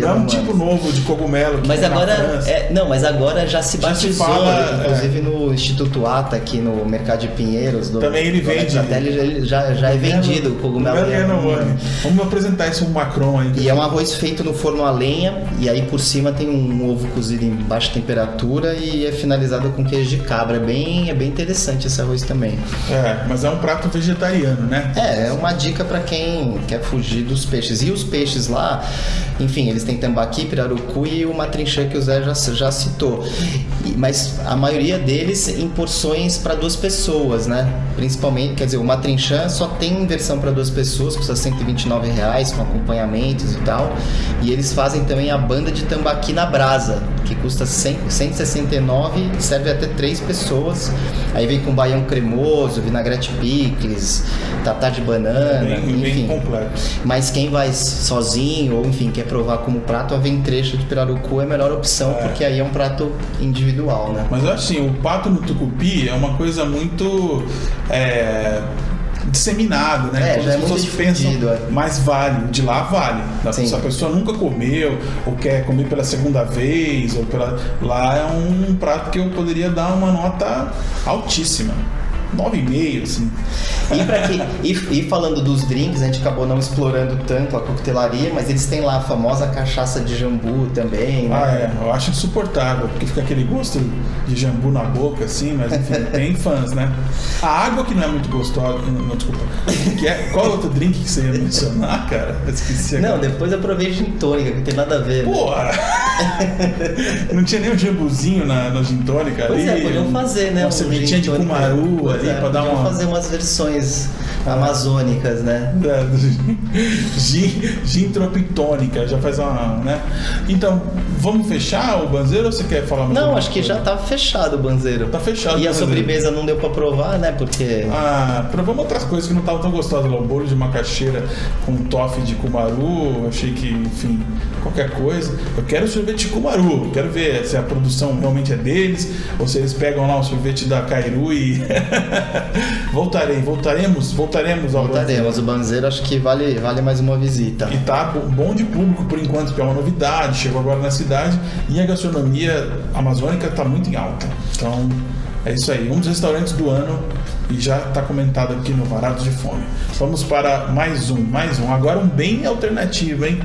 É 0.00 0.12
um 0.12 0.26
tipo 0.26 0.54
novo 0.54 0.92
de 0.92 1.00
cogumelo. 1.02 1.62
Mas 1.66 1.82
agora, 1.82 2.12
é, 2.46 2.70
não, 2.70 2.88
mas 2.88 3.04
agora 3.04 3.46
já 3.46 3.62
se 3.62 3.78
batizou, 3.78 4.26
fala, 4.26 4.80
inclusive 4.80 5.20
no 5.20 5.54
Instituto 5.54 6.06
Ata 6.06 6.36
aqui 6.36 6.58
no 6.58 6.84
Mercado 6.84 7.20
de 7.20 7.28
Pinheiros. 7.28 7.88
Do, 7.88 8.00
Também 8.14 8.28
ele 8.28 8.40
vende. 8.40 8.72
Zatelli, 8.72 9.08
ele 9.08 9.44
já, 9.44 9.74
já 9.74 9.90
é 9.90 9.96
vendido 9.96 10.50
o 10.50 10.54
cogumelo. 10.56 10.98
Anomami. 10.98 11.74
Vamos 12.02 12.24
apresentar 12.24 12.70
um 12.82 12.90
Macron 12.90 13.40
aí. 13.40 13.52
E 13.56 13.68
é 13.68 13.74
um 13.74 13.82
arroz 13.82 14.14
feito 14.14 14.44
no 14.44 14.54
forno 14.54 14.84
a 14.84 14.90
lenha, 14.90 15.42
e 15.58 15.68
aí 15.68 15.82
por 15.82 15.98
cima 15.98 16.32
tem 16.32 16.48
um 16.48 16.90
ovo 16.90 17.08
cozido 17.08 17.44
em 17.44 17.50
baixa 17.50 17.90
temperatura 17.92 18.74
e 18.74 19.04
é 19.04 19.12
finalizado 19.12 19.70
com 19.70 19.84
queijo 19.84 20.10
de 20.10 20.18
cabra. 20.18 20.56
É 20.56 20.60
bem, 20.60 21.10
é 21.10 21.14
bem 21.14 21.28
interessante 21.28 21.88
esse 21.88 22.00
arroz 22.00 22.22
também. 22.22 22.58
É, 22.90 23.24
mas 23.28 23.42
é 23.42 23.50
um 23.50 23.58
prato 23.58 23.88
vegetariano, 23.88 24.62
né? 24.66 24.92
É, 24.96 25.28
é 25.28 25.32
uma 25.32 25.52
dica 25.52 25.84
para 25.84 26.00
quem 26.00 26.58
quer 26.68 26.80
fugir 26.82 27.22
dos 27.22 27.44
peixes. 27.44 27.82
E 27.82 27.90
os 27.90 28.04
peixes 28.04 28.46
lá, 28.46 28.88
enfim, 29.40 29.68
eles 29.68 29.82
têm 29.82 29.96
tambaqui, 29.96 30.46
pirarucu 30.46 31.06
e 31.06 31.26
uma 31.26 31.46
trinchã 31.46 31.88
que 31.88 31.98
o 31.98 32.02
Zé 32.02 32.22
já, 32.22 32.32
já 32.32 32.70
citou. 32.70 33.26
Mas 33.96 34.38
a 34.46 34.54
maioria 34.54 34.98
deles 34.98 35.48
em 35.48 35.68
porções 35.68 36.38
para 36.38 36.54
duas 36.54 36.76
pessoas, 36.76 37.46
né? 37.46 37.68
Principalmente, 38.04 38.56
quer 38.56 38.66
dizer, 38.66 38.76
uma 38.76 38.98
trinchã 38.98 39.48
só 39.48 39.66
tem 39.66 40.06
versão 40.06 40.38
para 40.38 40.50
duas 40.50 40.68
pessoas, 40.68 41.16
custa 41.16 41.34
129 41.34 42.10
reais 42.10 42.52
com 42.52 42.60
acompanhamentos 42.60 43.54
e 43.54 43.58
tal. 43.60 43.90
E 44.42 44.52
eles 44.52 44.74
fazem 44.74 45.06
também 45.06 45.30
a 45.30 45.38
banda 45.38 45.72
de 45.72 45.84
tambaqui 45.84 46.30
na 46.34 46.44
brasa, 46.44 47.02
que 47.24 47.34
custa 47.34 47.66
100, 47.66 47.98
169 48.08 49.30
e 49.38 49.42
serve 49.42 49.70
até 49.70 49.86
três 49.86 50.20
pessoas. 50.20 50.92
Aí 51.34 51.46
vem 51.46 51.60
com 51.60 51.72
baião 51.72 52.04
cremoso, 52.04 52.80
vinagrete 52.80 53.30
picles, 53.40 54.24
tatá 54.64 54.90
de 54.90 55.00
banana, 55.00 55.64
Bem, 55.64 55.80
bem 55.96 56.10
enfim. 56.10 56.26
completo. 56.26 56.70
Mas 57.04 57.30
quem 57.30 57.50
vai 57.50 57.72
sozinho 57.72 58.76
ou 58.76 58.86
enfim 58.86 59.10
quer 59.10 59.24
provar 59.24 59.58
como 59.58 59.80
prato, 59.80 60.14
a 60.14 60.18
ventrecha 60.18 60.76
de 60.76 60.84
pirarucu 60.84 61.40
é 61.40 61.44
a 61.44 61.46
melhor 61.46 61.72
opção, 61.72 62.14
porque 62.14 62.44
aí 62.44 62.60
é 62.60 62.64
um 62.64 62.70
prato 62.70 63.10
individual, 63.40 64.12
né? 64.12 64.26
Mas 64.30 64.44
eu 64.44 64.50
acho 64.52 64.64
assim, 64.64 64.86
o 64.86 64.92
pato 64.94 65.28
no 65.30 65.38
tucupi 65.38 66.08
é 66.08 66.12
uma 66.12 66.34
coisa 66.36 66.64
muito 66.64 67.44
é, 67.90 68.60
disseminado, 69.30 70.12
né? 70.12 70.38
É, 70.38 70.40
já 70.40 70.52
é 70.52 70.54
as 70.54 70.60
pessoas 70.62 70.84
pensam, 70.84 71.30
é. 71.30 71.58
mas 71.70 71.98
vale, 71.98 72.48
de 72.48 72.62
lá 72.62 72.82
vale. 72.82 73.22
Se 73.52 73.74
a 73.74 73.78
pessoa 73.78 74.10
nunca 74.10 74.32
comeu 74.32 74.98
ou 75.26 75.34
quer 75.34 75.64
comer 75.64 75.88
pela 75.88 76.04
segunda 76.04 76.44
vez, 76.44 77.16
ou 77.16 77.24
pela 77.24 77.58
lá 77.80 78.16
é 78.16 78.24
um 78.24 78.74
prato 78.76 79.10
que 79.10 79.18
eu 79.18 79.30
poderia 79.30 79.70
dar 79.70 79.92
uma 79.94 80.10
nota 80.10 80.72
altíssima. 81.06 81.74
9,5, 82.36 83.02
assim. 83.02 83.30
E, 83.92 84.04
pra 84.04 84.18
que, 84.20 84.40
e, 84.62 84.98
e 85.00 85.08
falando 85.08 85.42
dos 85.42 85.64
drinks, 85.64 86.02
a 86.02 86.06
gente 86.06 86.20
acabou 86.20 86.46
não 86.46 86.58
explorando 86.58 87.16
tanto 87.26 87.56
a 87.56 87.60
coquetelaria, 87.60 88.30
mas 88.34 88.48
eles 88.48 88.66
têm 88.66 88.80
lá 88.80 88.96
a 88.96 89.00
famosa 89.00 89.46
cachaça 89.48 90.00
de 90.00 90.16
jambu 90.16 90.68
também, 90.74 91.28
né? 91.28 91.36
Ah, 91.36 91.50
é, 91.52 91.70
eu 91.84 91.92
acho 91.92 92.10
insuportável, 92.10 92.88
porque 92.88 93.06
fica 93.06 93.20
aquele 93.20 93.44
gosto 93.44 93.78
de 94.26 94.34
jambu 94.36 94.70
na 94.70 94.84
boca, 94.84 95.24
assim, 95.24 95.52
mas 95.52 95.72
enfim, 95.72 96.02
tem 96.12 96.34
fãs, 96.34 96.72
né? 96.72 96.90
A 97.42 97.66
água 97.66 97.84
que 97.84 97.94
não 97.94 98.04
é 98.04 98.06
muito 98.08 98.28
gostosa, 98.28 98.78
não, 98.86 99.16
desculpa. 99.16 99.40
Que 99.98 100.06
é, 100.08 100.30
qual 100.32 100.50
outro 100.50 100.70
drink 100.70 100.98
que 100.98 101.08
você 101.10 101.20
ia 101.22 101.32
mencionar, 101.32 102.08
cara? 102.08 102.36
Eu 102.46 102.52
esqueci 102.54 102.96
Não, 102.98 103.14
agora. 103.14 103.28
depois 103.28 103.52
eu 103.52 103.58
provei 103.58 103.92
gin 103.92 104.12
tônica, 104.18 104.50
que 104.50 104.56
não 104.56 104.64
tem 104.64 104.74
nada 104.74 104.96
a 104.96 105.00
ver. 105.00 105.26
né? 105.26 105.32
Porra! 105.32 105.70
Não 107.32 107.42
tinha 107.44 107.60
nem 107.60 107.72
um 107.72 107.78
jambuzinho 107.78 108.46
na, 108.46 108.70
na 108.70 108.82
gin 108.82 108.98
tônica 108.98 109.44
Pois 109.46 109.68
ali. 109.68 109.80
é, 109.80 109.82
podiam 109.82 110.10
fazer, 110.12 110.52
né? 110.52 110.62
Uma 110.62 110.68
um 110.68 110.70
cervejinha 110.70 111.20
de 111.20 111.30
cumaru 111.30 111.98
Pois 112.02 112.23
ali 112.24 112.36
é, 112.36 112.40
pra 112.40 112.48
dar 112.48 112.64
uma. 112.64 112.84
fazer 112.84 113.04
umas 113.06 113.28
versões 113.28 114.08
amazônicas, 114.46 115.42
né? 115.42 115.74
É, 116.74 117.18
gin, 117.18 117.78
gin, 117.84 118.08
tropitônica, 118.08 119.06
já 119.06 119.18
faz 119.18 119.38
uma, 119.38 119.76
né? 119.84 120.00
Então, 120.48 120.82
vamos 121.18 121.46
fechar 121.46 122.02
o 122.02 122.08
banzeiro 122.08 122.46
ou 122.46 122.52
você 122.52 122.64
quer 122.64 122.84
falar 122.84 123.04
mais 123.04 123.14
Não, 123.14 123.36
acho 123.36 123.48
que 123.50 123.60
coisa? 123.60 123.74
já 123.74 123.80
tá 123.80 123.96
fechado 123.96 124.56
o 124.56 124.58
banzeiro. 124.58 125.06
Tá 125.08 125.20
fechado 125.20 125.58
E 125.60 125.68
a 125.68 125.72
sobremesa 125.74 126.30
não 126.30 126.44
deu 126.44 126.56
pra 126.56 126.70
provar, 126.70 127.18
né? 127.18 127.32
Porque. 127.32 127.86
Ah, 127.92 128.46
provamos 128.50 128.80
outras 128.82 129.04
coisas 129.04 129.28
que 129.28 129.34
não 129.34 129.40
estavam 129.40 129.60
tão 129.60 129.70
gostosas 129.70 130.10
lá. 130.10 130.18
O 130.18 130.24
bolo 130.24 130.46
de 130.46 130.54
macaxeira 130.56 131.24
com 131.64 131.76
toffee 131.76 132.24
de 132.24 132.34
cumaru. 132.34 133.26
Achei 133.28 133.52
que, 133.52 133.70
enfim, 133.70 134.20
qualquer 134.62 134.90
coisa. 134.90 135.38
Eu 135.56 135.64
quero 135.64 135.86
sorvete 135.86 136.26
de 136.26 136.28
cumaru. 136.28 136.90
Quero 136.92 137.10
ver 137.10 137.44
se 137.46 137.56
a 137.56 137.62
produção 137.62 138.18
realmente 138.18 138.52
é 138.52 138.56
deles 138.56 139.12
ou 139.38 139.46
se 139.46 139.58
eles 139.58 139.72
pegam 139.72 140.06
lá 140.06 140.18
o 140.18 140.22
sorvete 140.24 140.64
da 140.66 140.82
Cairu 140.82 141.32
e. 141.32 141.62
Voltarei, 142.92 143.40
voltaremos, 143.40 144.12
voltaremos 144.12 144.74
ao 144.74 144.84
Voltaremos. 144.86 145.38
O 145.38 145.42
banzeiro 145.42 145.86
acho 145.86 146.02
que 146.02 146.18
vale, 146.18 146.58
vale 146.58 146.80
mais 146.80 147.00
uma 147.00 147.16
visita. 147.16 147.68
E 147.72 147.78
tá 147.78 148.04
bo- 148.04 148.20
bom 148.28 148.54
de 148.54 148.64
público 148.64 149.04
por 149.04 149.18
enquanto, 149.18 149.46
porque 149.48 149.60
é 149.60 149.64
uma 149.64 149.74
novidade, 149.74 150.38
chegou 150.38 150.60
agora 150.60 150.80
na 150.80 150.90
cidade 150.90 151.38
e 151.68 151.80
a 151.80 151.86
gastronomia 151.86 152.68
amazônica 152.94 153.48
tá 153.48 153.64
muito 153.64 153.90
em 153.90 153.96
alta. 153.96 154.26
Então, 154.54 154.88
é 155.44 155.52
isso 155.54 155.70
aí. 155.72 155.90
Um 155.90 155.98
dos 155.98 156.08
restaurantes 156.08 156.52
do 156.52 156.70
ano 156.70 156.98
e 157.50 157.60
já 157.60 157.78
tá 157.78 158.00
comentado 158.02 158.52
aqui 158.54 158.72
no 158.72 158.84
Varados 158.84 159.24
de 159.24 159.30
Fome. 159.30 159.64
Vamos 159.98 160.22
para 160.22 160.68
mais 160.68 161.10
um, 161.10 161.20
mais 161.20 161.58
um. 161.58 161.72
Agora 161.72 161.98
um 161.98 162.06
bem 162.08 162.46
alternativo, 162.46 163.24
hein? 163.26 163.40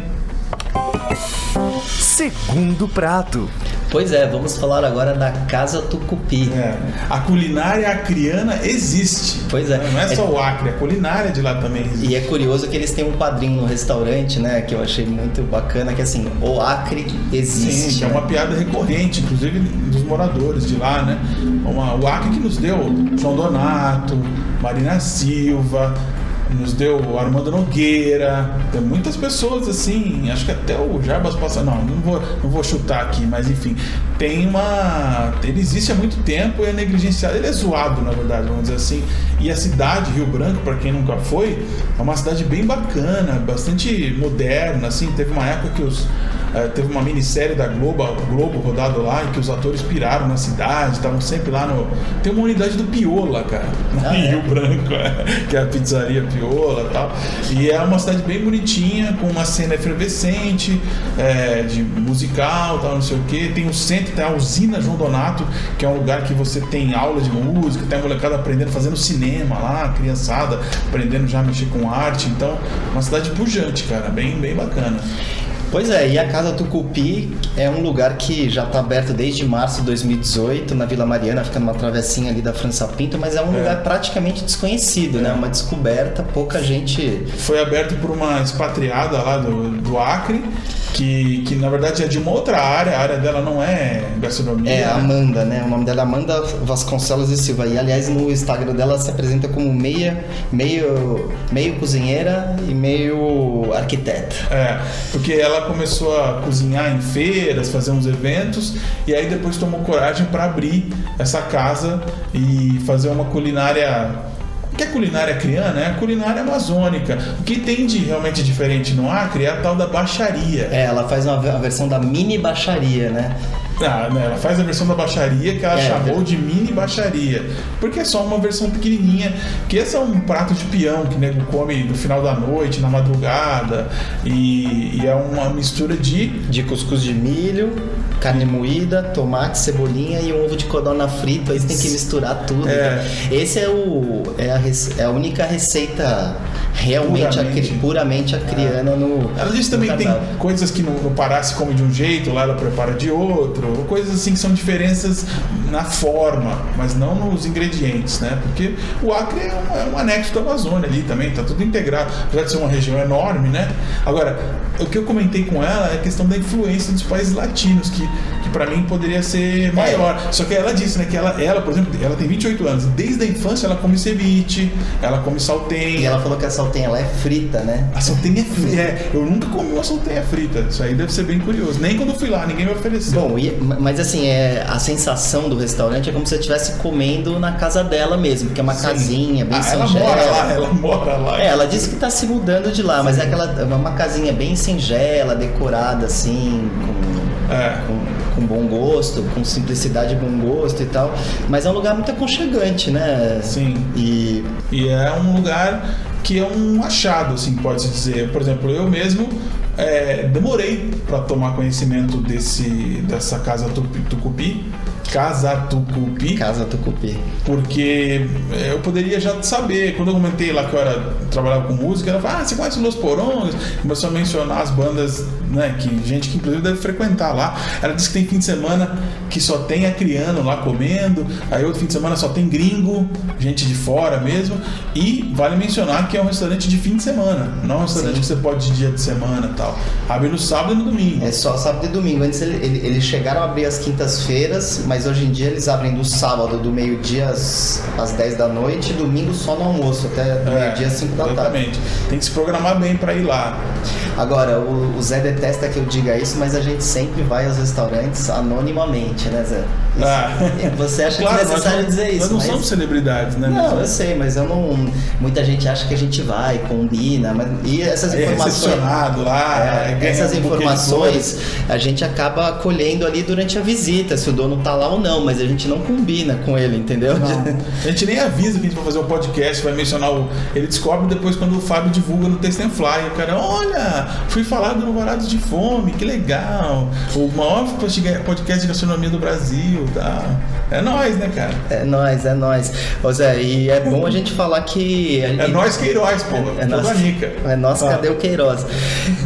Segundo 1.87 2.87
prato. 2.87 3.49
Pois 3.91 4.11
é, 4.11 4.27
vamos 4.27 4.55
falar 4.57 4.83
agora 4.83 5.15
da 5.15 5.31
Casa 5.31 5.81
Tucupi. 5.81 6.51
É, 6.53 6.77
a 7.09 7.19
culinária 7.21 7.89
acriana 7.89 8.59
existe. 8.63 9.39
Pois 9.49 9.71
é. 9.71 9.77
Não 9.77 9.99
é 9.99 10.15
só 10.15 10.29
o 10.29 10.37
Acre, 10.37 10.69
a 10.69 10.73
culinária 10.73 11.31
de 11.31 11.41
lá 11.41 11.55
também 11.55 11.85
existe. 11.85 12.07
E 12.07 12.15
é 12.15 12.21
curioso 12.21 12.67
que 12.67 12.75
eles 12.75 12.91
têm 12.91 13.05
um 13.05 13.13
quadrinho 13.13 13.61
no 13.61 13.65
restaurante, 13.65 14.39
né? 14.39 14.61
Que 14.61 14.75
eu 14.75 14.81
achei 14.83 15.07
muito 15.07 15.41
bacana, 15.41 15.93
que 15.93 16.01
é 16.01 16.03
assim, 16.03 16.31
o 16.39 16.61
Acre 16.61 17.07
existe. 17.33 17.93
Sim, 17.93 17.97
que 17.97 18.03
é 18.03 18.07
né? 18.07 18.13
uma 18.13 18.27
piada 18.27 18.55
recorrente, 18.55 19.21
inclusive 19.21 19.59
dos 19.59 20.03
moradores 20.03 20.67
de 20.67 20.75
lá, 20.75 21.01
né? 21.01 21.17
Uma, 21.65 21.95
o 21.95 22.07
Acre 22.07 22.29
que 22.29 22.39
nos 22.39 22.57
deu 22.57 22.77
João 23.17 23.35
Donato, 23.35 24.15
Marina 24.61 24.99
Silva, 24.99 25.95
nos 26.53 26.73
deu 26.73 27.17
Armando 27.17 27.51
Nogueira, 27.51 28.49
tem 28.71 28.81
muitas 28.81 29.15
pessoas 29.15 29.67
assim, 29.67 30.29
acho 30.31 30.45
que 30.45 30.51
até 30.51 30.77
o 30.77 31.01
Jarbas 31.01 31.35
passa, 31.35 31.61
não, 31.63 31.83
não 31.83 31.95
vou, 32.01 32.21
não 32.43 32.49
vou 32.49 32.63
chutar 32.63 33.01
aqui, 33.03 33.25
mas 33.25 33.49
enfim, 33.49 33.75
tem 34.17 34.47
uma, 34.47 35.33
ele 35.43 35.59
existe 35.59 35.91
há 35.91 35.95
muito 35.95 36.17
tempo 36.23 36.63
e 36.63 36.67
é 36.67 36.73
negligenciado, 36.73 37.37
ele 37.37 37.47
é 37.47 37.51
zoado 37.51 38.01
na 38.01 38.11
verdade, 38.11 38.47
vamos 38.47 38.63
dizer 38.63 38.75
assim, 38.75 39.03
e 39.39 39.49
a 39.49 39.55
cidade 39.55 40.11
Rio 40.11 40.25
Branco, 40.25 40.61
para 40.61 40.75
quem 40.75 40.91
nunca 40.91 41.17
foi, 41.17 41.65
é 41.97 42.01
uma 42.01 42.15
cidade 42.15 42.43
bem 42.43 42.65
bacana, 42.65 43.33
bastante 43.33 44.15
moderna, 44.17 44.87
assim, 44.87 45.11
teve 45.13 45.31
uma 45.31 45.45
época 45.45 45.69
que 45.75 45.81
os 45.83 46.07
eh, 46.53 46.67
teve 46.73 46.91
uma 46.91 47.01
minissérie 47.01 47.55
da 47.55 47.67
Globo, 47.67 48.03
Globo 48.29 48.59
rodado 48.59 49.01
lá, 49.01 49.23
em 49.23 49.31
que 49.31 49.39
os 49.39 49.49
atores 49.49 49.81
piraram 49.81 50.27
na 50.27 50.37
cidade, 50.37 50.97
estavam 50.97 51.21
sempre 51.21 51.51
lá 51.51 51.67
no. 51.67 51.87
Tem 52.23 52.31
uma 52.31 52.43
unidade 52.43 52.75
do 52.75 52.85
Piola, 52.85 53.43
cara, 53.43 53.65
Ah, 54.03 54.15
em 54.15 54.25
é? 54.25 54.29
Rio 54.31 54.41
Branco, 54.43 54.93
é, 54.93 55.45
que 55.47 55.55
é 55.55 55.61
a 55.61 55.65
pizzaria 55.65 56.23
Piola 56.23 56.87
e 56.89 56.93
tal. 56.93 57.11
E 57.51 57.69
é 57.69 57.79
uma 57.81 57.99
cidade 57.99 58.21
bem 58.23 58.43
bonitinha, 58.43 59.13
com 59.13 59.27
uma 59.27 59.45
cena 59.45 59.75
efervescente, 59.75 60.81
é, 61.17 61.63
de 61.63 61.83
musical, 61.83 62.79
tal, 62.79 62.95
não 62.95 63.01
sei 63.01 63.17
o 63.17 63.21
que. 63.23 63.49
Tem 63.49 63.67
o 63.67 63.73
centro, 63.73 64.13
tem 64.15 64.25
a 64.25 64.31
usina 64.31 64.81
João 64.81 64.97
Donato, 64.97 65.45
que 65.77 65.85
é 65.85 65.89
um 65.89 65.97
lugar 65.97 66.23
que 66.23 66.33
você 66.33 66.61
tem 66.61 66.93
aula 66.93 67.21
de 67.21 67.29
música, 67.29 67.85
tem 67.87 67.99
a 67.99 68.01
molecada 68.01 68.35
aprendendo, 68.35 68.71
fazendo 68.71 68.97
cinema 68.97 69.57
lá, 69.59 69.93
criançada, 69.97 70.59
aprendendo 70.87 71.27
já 71.27 71.39
a 71.39 71.43
mexer 71.43 71.65
com 71.67 71.89
arte. 71.89 72.27
Então, 72.29 72.57
uma 72.91 73.01
cidade 73.01 73.29
pujante, 73.31 73.83
cara, 73.83 74.09
bem, 74.09 74.39
bem 74.39 74.55
bacana. 74.55 74.99
Pois 75.71 75.91
é, 75.91 76.09
e 76.09 76.17
a 76.17 76.27
Casa 76.27 76.53
Tucupi 76.53 77.31
é 77.55 77.69
um 77.69 77.81
lugar 77.81 78.17
que 78.17 78.49
já 78.49 78.63
está 78.63 78.79
aberto 78.79 79.13
desde 79.13 79.45
março 79.45 79.81
de 79.81 79.85
2018 79.85 80.73
na 80.73 80.85
Vila 80.85 81.05
Mariana, 81.05 81.43
fica 81.43 81.59
numa 81.59 81.75
travessinha 81.75 82.31
ali 82.31 82.41
da 82.41 82.51
França 82.51 82.87
Pinto, 82.87 83.19
mas 83.19 83.35
é 83.35 83.41
um 83.41 83.51
lugar 83.51 83.83
praticamente 83.83 84.43
desconhecido, 84.43 85.19
né? 85.19 85.31
Uma 85.31 85.47
descoberta, 85.47 86.23
pouca 86.23 86.61
gente. 86.63 87.23
foi 87.37 87.61
aberto 87.61 87.95
por 88.01 88.09
uma 88.09 88.41
expatriada 88.41 89.21
lá 89.21 89.37
do, 89.37 89.69
do 89.69 89.99
Acre, 89.99 90.43
que, 90.93 91.43
que 91.43 91.55
na 91.55 91.69
verdade 91.69 92.03
é 92.03 92.07
de 92.07 92.17
uma 92.17 92.31
outra 92.31 92.59
área, 92.59 92.97
a 92.97 92.99
área 92.99 93.17
dela 93.17 93.41
não 93.41 93.61
é 93.61 94.03
gastronomia. 94.19 94.71
É, 94.71 94.85
né? 94.85 94.91
Amanda, 94.91 95.45
né? 95.45 95.63
O 95.63 95.69
nome 95.69 95.85
dela 95.85 96.01
é 96.01 96.03
Amanda 96.03 96.41
Vasconcelos 96.63 97.29
e 97.29 97.37
Silva. 97.37 97.67
E 97.67 97.77
aliás, 97.77 98.09
no 98.09 98.31
Instagram 98.31 98.73
dela 98.73 98.97
se 98.97 99.09
apresenta 99.09 99.47
como 99.47 99.71
meia, 99.71 100.25
meio, 100.51 101.31
meio 101.51 101.75
cozinheira 101.75 102.55
e 102.67 102.73
meio 102.73 103.71
arquiteta. 103.73 104.35
É, 104.51 104.79
porque 105.11 105.33
ela 105.33 105.58
começou 105.61 106.19
a 106.19 106.41
cozinhar 106.41 106.95
em 106.95 107.01
feiras, 107.01 107.69
fazer 107.69 107.91
uns 107.91 108.05
eventos, 108.05 108.75
e 109.07 109.13
aí 109.13 109.27
depois 109.27 109.57
tomou 109.57 109.81
coragem 109.81 110.25
para 110.27 110.45
abrir 110.45 110.87
essa 111.17 111.41
casa 111.41 112.01
e 112.33 112.79
fazer 112.85 113.09
uma 113.09 113.25
culinária. 113.25 114.27
Que 114.77 114.83
é 114.83 114.87
culinária 114.87 115.35
criana? 115.35 115.79
É 115.81 115.87
a 115.87 115.93
culinária 115.95 116.41
amazônica. 116.41 117.17
O 117.39 117.43
que 117.43 117.59
tem 117.59 117.85
de 117.85 117.97
realmente 117.97 118.41
diferente 118.41 118.93
no 118.93 119.11
Acre 119.11 119.43
é 119.43 119.49
a 119.49 119.57
tal 119.57 119.75
da 119.75 119.87
baixaria. 119.87 120.69
É, 120.71 120.83
ela 120.83 121.07
faz 121.07 121.25
uma, 121.25 121.37
versão 121.59 121.87
da 121.87 121.99
mini 121.99 122.37
baixaria, 122.37 123.09
né? 123.09 123.35
Ah, 123.81 124.09
né, 124.11 124.25
ela 124.25 124.37
faz 124.37 124.59
a 124.59 124.63
versão 124.63 124.85
da 124.87 124.93
baixaria 124.95 125.57
que 125.57 125.63
ela 125.65 125.79
É, 125.79 125.87
chamou 125.87 126.19
é. 126.19 126.23
de 126.23 126.37
mini 126.37 126.71
baixaria. 126.71 127.49
Porque 127.79 127.99
é 127.99 128.03
só 128.05 128.23
uma 128.25 128.37
versão 128.39 128.69
pequenininha. 128.69 129.33
Que 129.67 129.77
esse 129.77 129.95
é 129.95 129.99
um 129.99 130.19
prato 130.19 130.53
de 130.53 130.65
peão 130.65 131.05
que 131.05 131.15
o 131.15 131.19
nego 131.19 131.43
come 131.45 131.83
no 131.83 131.95
final 131.95 132.21
da 132.21 132.33
noite, 132.33 132.79
na 132.81 132.89
madrugada. 132.89 133.89
E, 134.25 134.99
e 135.01 135.07
é 135.07 135.15
uma 135.15 135.49
mistura 135.49 135.95
de. 135.95 136.27
De 136.49 136.63
cuscuz 136.63 137.01
de 137.01 137.13
milho, 137.13 137.73
carne 138.19 138.45
moída, 138.45 139.03
tomate, 139.03 139.57
cebolinha 139.57 140.19
e 140.19 140.33
um 140.33 140.45
ovo 140.45 140.55
de 140.55 140.65
codorna 140.65 141.07
frito. 141.07 141.51
Aí 141.51 141.59
você 141.59 141.67
tem 141.67 141.77
que 141.77 141.89
misturar 141.89 142.43
tudo. 142.45 142.67
É. 142.67 142.95
né? 142.95 143.11
Esse 143.31 143.59
é, 143.59 143.69
o, 143.69 144.23
é, 144.37 144.51
a, 144.51 144.61
é 144.97 145.05
a 145.05 145.09
única 145.09 145.45
receita 145.45 146.35
realmente 146.73 147.37
Puramente. 147.37 147.59
acri- 147.59 147.77
puramente 147.79 148.35
acriana 148.35 148.95
no. 148.95 149.31
Ela 149.37 149.51
disse 149.51 149.69
também 149.69 149.89
no 149.89 149.97
que 149.97 150.03
tem 150.03 150.13
coisas 150.37 150.71
que 150.71 150.81
no, 150.81 150.91
no 151.01 151.11
Pará 151.11 151.41
se 151.43 151.53
come 151.55 151.73
de 151.73 151.83
um 151.83 151.91
jeito, 151.91 152.31
lá 152.31 152.43
ela 152.43 152.55
prepara 152.55 152.93
de 152.93 153.09
outro, 153.11 153.67
ou 153.67 153.85
coisas 153.85 154.15
assim 154.15 154.33
que 154.33 154.39
são 154.39 154.53
diferenças 154.53 155.25
na 155.69 155.83
forma, 155.83 156.57
mas 156.77 156.95
não 156.95 157.15
nos 157.15 157.45
ingredientes, 157.45 158.19
né? 158.19 158.39
Porque 158.41 158.75
o 159.03 159.13
Acre 159.13 159.39
é 159.41 159.53
um, 159.53 159.77
é 159.77 159.85
um 159.93 159.97
anexo 159.97 160.33
da 160.33 160.41
Amazônia 160.41 160.87
ali 160.87 161.03
também, 161.03 161.31
tá 161.31 161.43
tudo 161.43 161.61
integrado, 161.63 162.11
apesar 162.23 162.43
de 162.43 162.51
ser 162.51 162.57
uma 162.57 162.69
região 162.69 162.97
enorme, 162.99 163.49
né? 163.49 163.69
Agora, 164.05 164.39
o 164.79 164.85
que 164.85 164.97
eu 164.97 165.03
comentei 165.03 165.43
com 165.43 165.61
ela 165.63 165.89
é 165.91 165.95
a 165.95 165.99
questão 166.01 166.25
da 166.25 166.37
influência 166.37 166.93
dos 166.93 167.03
países 167.03 167.33
latinos, 167.33 167.89
que, 167.89 168.07
que 168.43 168.49
para 168.49 168.65
mim 168.67 168.83
poderia 168.83 169.21
ser 169.21 169.73
maior. 169.73 170.17
Só 170.31 170.43
que 170.45 170.53
ela 170.53 170.73
disse, 170.73 170.97
né, 170.97 171.05
que 171.05 171.15
ela, 171.17 171.41
ela, 171.41 171.61
por 171.61 171.71
exemplo, 171.71 171.91
ela 172.01 172.15
tem 172.15 172.27
28 172.27 172.67
anos, 172.67 172.85
desde 172.85 173.23
a 173.23 173.27
infância 173.27 173.65
ela 173.67 173.75
come 173.75 173.97
ceviche, 173.97 174.71
ela 175.01 175.19
come 175.19 175.39
salteña, 175.39 175.99
E 175.99 176.05
ela 176.05 176.19
falou 176.21 176.37
que 176.37 176.45
a 176.45 176.49
saltenha 176.49 176.85
ela 176.85 176.99
é 176.99 177.05
frita, 177.05 177.59
né? 177.61 177.89
a 177.93 178.01
saltenha 178.01 178.41
é 178.41 178.43
frita. 178.55 178.81
É, 178.81 179.09
eu 179.13 179.25
nunca 179.25 179.47
comi 179.47 179.73
uma 179.73 179.83
saltenha 179.83 180.21
frita. 180.23 180.59
Isso 180.69 180.81
aí 180.83 180.93
deve 180.95 181.11
ser 181.11 181.23
bem 181.23 181.39
curioso. 181.39 181.79
Nem 181.79 181.97
quando 181.97 182.09
eu 182.09 182.15
fui 182.15 182.29
lá, 182.29 182.45
ninguém 182.45 182.65
me 182.65 182.71
ofereceu. 182.71 183.19
Bom, 183.21 183.37
e- 183.37 183.51
mas 183.79 183.99
assim, 183.99 184.27
é, 184.27 184.65
a 184.67 184.79
sensação 184.79 185.49
do 185.49 185.57
restaurante 185.57 186.09
é 186.09 186.13
como 186.13 186.25
se 186.25 186.29
você 186.31 186.35
estivesse 186.39 186.73
comendo 186.79 187.39
na 187.39 187.53
casa 187.53 187.83
dela 187.83 188.17
mesmo, 188.17 188.47
porque 188.49 188.61
é 188.61 188.63
uma 188.63 188.73
Sim. 188.73 188.87
casinha 188.87 189.45
bem 189.45 189.59
ah, 189.61 189.69
ela 189.71 189.87
mora 189.87 190.23
lá, 190.25 190.51
ela 190.51 190.73
mora 190.73 191.17
lá. 191.17 191.41
É, 191.41 191.47
ela 191.47 191.65
disse 191.67 191.89
que 191.89 191.95
tá 191.97 192.09
se 192.09 192.25
mudando 192.25 192.71
de 192.71 192.81
lá, 192.81 193.03
mas 193.03 193.17
é 193.19 193.23
aquela 193.23 193.45
é 193.59 193.63
uma 193.63 193.91
casinha 193.91 194.31
bem 194.33 194.55
singela, 194.55 195.35
decorada 195.35 196.05
assim, 196.05 196.69
com, 196.85 197.28
É. 197.49 197.81
com, 197.87 198.41
com 198.41 198.47
bom 198.47 198.67
gosto, 198.67 199.23
com 199.33 199.43
simplicidade 199.43 200.13
e 200.13 200.17
bom 200.17 200.37
gosto 200.39 200.81
e 200.83 200.85
tal. 200.85 201.13
Mas 201.49 201.65
é 201.65 201.69
um 201.69 201.73
lugar 201.73 201.93
muito 201.95 202.11
aconchegante, 202.11 202.91
né? 202.91 203.39
Sim. 203.43 203.75
E 203.95 204.43
E 204.71 204.87
é 204.87 205.11
um 205.13 205.35
lugar 205.35 205.89
que 206.23 206.37
é 206.39 206.45
um 206.45 206.83
achado, 206.83 207.33
assim, 207.33 207.55
pode-se 207.55 207.87
dizer. 207.89 208.29
Por 208.31 208.41
exemplo, 208.41 208.69
eu 208.69 208.87
mesmo 208.89 209.27
é, 209.77 210.23
demorei 210.31 210.91
para 211.07 211.19
tomar 211.21 211.53
conhecimento 211.55 212.17
desse, 212.17 212.69
dessa 213.07 213.39
casa 213.39 213.69
Tupi- 213.69 213.99
Tucupi, 214.09 214.65
Casa 215.11 215.55
Tucupi. 215.69 216.35
Casa 216.35 216.65
Tucupi. 216.65 217.17
Porque 217.45 218.27
é, 218.51 218.71
eu 218.73 218.79
poderia 218.79 219.19
já 219.19 219.41
saber. 219.41 219.95
Quando 219.95 220.09
eu 220.09 220.13
comentei 220.13 220.51
lá 220.51 220.65
que 220.65 220.75
eu 220.75 220.79
era, 220.81 221.13
trabalhava 221.31 221.67
com 221.67 221.73
música, 221.73 222.11
ela 222.11 222.21
falou: 222.21 222.37
Ah, 222.37 222.45
você 222.45 222.55
conhece 222.55 222.79
Los 222.79 222.93
Porongas? 222.95 223.55
Começou 223.81 224.09
a 224.09 224.13
mencionar 224.13 224.61
as 224.61 224.69
bandas, 224.69 225.25
né? 225.49 225.75
Que 225.79 225.89
gente 226.07 226.29
que 226.29 226.37
inclusive 226.37 226.61
deve 226.61 226.77
frequentar 226.77 227.33
lá. 227.33 227.55
Ela 227.81 227.93
disse 227.93 228.09
que 228.09 228.13
tem 228.13 228.25
fim 228.27 228.37
de 228.39 228.45
semana 228.45 228.97
que 229.29 229.39
só 229.39 229.59
tem 229.59 229.85
acriano 229.85 230.43
lá 230.43 230.57
comendo, 230.57 231.25
aí 231.51 231.63
outro 231.63 231.79
fim 231.79 231.85
de 231.85 231.93
semana 231.93 232.15
só 232.15 232.29
tem 232.29 232.47
gringo, 232.49 233.07
gente 233.39 233.65
de 233.65 233.75
fora 233.75 234.19
mesmo. 234.19 234.57
E 234.95 235.31
vale 235.35 235.55
mencionar 235.55 236.07
que 236.07 236.17
é 236.17 236.21
um 236.21 236.25
restaurante 236.25 236.67
de 236.67 236.77
fim 236.77 236.97
de 236.97 237.03
semana, 237.03 237.51
não 237.63 237.75
é 237.75 237.77
um 237.79 237.81
restaurante 237.81 238.15
Sim. 238.15 238.19
que 238.21 238.25
você 238.27 238.35
pode 238.37 238.69
ir 238.69 238.73
dia 238.73 238.91
de 238.91 238.99
semana 239.01 239.47
e 239.51 239.55
tal. 239.55 239.77
Abre 240.07 240.29
no 240.29 240.37
sábado 240.37 240.73
e 240.73 240.75
no 240.77 240.85
domingo. 240.85 241.25
É 241.25 241.31
só 241.31 241.55
sábado 241.57 241.85
e 241.85 241.89
domingo. 241.89 242.23
Antes 242.23 242.41
ele- 242.41 242.63
ele- 242.65 242.85
eles 242.87 243.03
chegaram 243.03 243.41
a 243.41 243.45
abrir 243.45 243.65
às 243.65 243.77
quintas-feiras, 243.79 244.83
mas 244.87 245.05
hoje 245.05 245.25
em 245.25 245.31
dia 245.31 245.47
eles 245.47 245.67
abrem 245.67 245.93
do 245.93 246.03
sábado, 246.03 246.57
do 246.57 246.71
meio-dia 246.71 247.27
às, 247.29 247.83
às 247.97 248.11
10 248.13 248.35
da 248.37 248.47
noite, 248.47 248.91
e 248.91 248.93
domingo 248.93 249.33
só 249.33 249.55
no 249.55 249.63
almoço, 249.65 250.07
até 250.07 250.21
É, 250.21 250.43
meio-dia 250.45 250.87
às 250.87 250.93
5 250.93 251.15
da 251.15 251.23
tarde. 251.25 251.39
Exatamente. 251.39 251.79
Tem 252.09 252.17
que 252.19 252.25
se 252.25 252.31
programar 252.31 252.79
bem 252.79 252.95
para 252.97 253.13
ir 253.13 253.23
lá. 253.23 253.57
Agora, 254.19 254.59
o, 254.59 254.97
o 254.97 255.01
Zé 255.01 255.21
detesta 255.21 255.69
que 255.69 255.77
eu 255.77 255.85
diga 255.85 256.17
isso, 256.17 256.37
mas 256.37 256.53
a 256.53 256.59
gente 256.59 256.83
sempre 256.83 257.23
vai 257.23 257.45
aos 257.45 257.57
restaurantes 257.57 258.29
anonimamente, 258.29 259.29
né, 259.29 259.45
Zé? 259.45 259.63
Ah. 260.01 260.37
Você 260.77 261.03
acha 261.03 261.21
Claro, 261.21 261.37
que 261.37 261.43
é 261.43 261.47
necessário 261.47 261.77
nós 261.77 261.83
não, 261.83 261.89
dizer 261.89 262.09
isso? 262.09 262.19
Nós 262.19 262.29
não 262.29 262.37
mas... 262.37 262.47
somos 262.47 262.67
celebridades, 262.67 263.37
né? 263.37 263.47
Não, 263.47 263.79
eu 263.79 263.87
sei, 263.87 264.15
mas 264.15 264.35
eu 264.35 264.47
não. 264.47 264.91
Muita 265.19 265.43
gente 265.43 265.67
acha 265.67 265.87
que 265.87 265.93
a 265.93 265.97
gente 265.97 266.21
vai, 266.21 266.59
combina, 266.59 267.33
mas 267.33 267.47
e 267.65 267.81
essas 267.81 268.13
é 268.13 268.23
informações. 268.23 268.55
recepcionado 268.55 269.23
lá. 269.23 269.87
É, 269.89 269.99
essas 270.01 270.33
um 270.33 270.39
informações 270.39 271.37
a 271.67 271.77
gente 271.77 272.03
acaba 272.03 272.53
colhendo 272.53 273.05
ali 273.05 273.23
durante 273.23 273.57
a 273.57 273.61
visita, 273.61 274.17
se 274.17 274.29
o 274.29 274.33
dono 274.33 274.57
tá 274.57 274.73
lá 274.75 274.89
ou 274.89 274.99
não, 274.99 275.23
mas 275.23 275.41
a 275.41 275.45
gente 275.45 275.67
não 275.67 275.79
combina 275.79 276.35
com 276.45 276.57
ele, 276.57 276.77
entendeu? 276.77 277.17
Não. 277.17 277.29
A 277.83 277.87
gente 277.91 278.05
nem 278.05 278.19
avisa 278.19 278.59
que 278.59 278.65
a 278.65 278.69
gente 278.69 278.75
vai 278.75 278.85
fazer 278.85 278.99
um 278.99 279.05
podcast, 279.05 279.63
vai 279.63 279.73
mencionar 279.73 280.11
o. 280.11 280.29
Ele 280.55 280.67
descobre 280.67 281.07
depois 281.07 281.35
quando 281.35 281.57
o 281.57 281.61
Fábio 281.61 281.91
divulga 281.91 282.27
no 282.27 282.35
and 282.37 282.69
Fly. 282.69 283.07
O 283.07 283.11
cara, 283.15 283.37
olha, 283.37 284.07
fui 284.29 284.43
falar 284.43 284.73
do 284.73 284.85
Alvorados 284.85 285.29
de 285.29 285.37
Fome, 285.37 285.93
que 285.93 286.05
legal. 286.05 286.89
O 287.15 287.27
maior 287.29 287.67
podcast 288.25 288.61
de 288.61 288.67
gastronomia 288.67 289.09
do 289.09 289.19
Brasil, 289.19 289.78
tá? 289.93 290.23
É 290.71 290.81
nóis, 290.81 291.17
né, 291.17 291.29
cara? 291.33 291.53
É 291.69 291.83
nóis, 291.83 292.25
é 292.25 292.33
nóis. 292.33 292.71
Ô 293.03 293.11
Zé, 293.11 293.41
e 293.41 293.69
é 293.69 293.79
bom 293.79 294.05
a 294.05 294.11
gente 294.11 294.31
falar 294.33 294.61
que. 294.61 295.21
É 295.23 295.47
nós 295.47 295.77
Queiroz, 295.77 296.23
pô. 296.23 296.35
É 296.59 296.63
É 296.63 296.65
nós, 296.65 296.89
rica. 296.99 297.31
é 297.45 297.55
nós, 297.55 297.81
Ah. 297.83 297.89
cadê 297.91 298.09
o 298.09 298.15
Queiroz? 298.17 298.65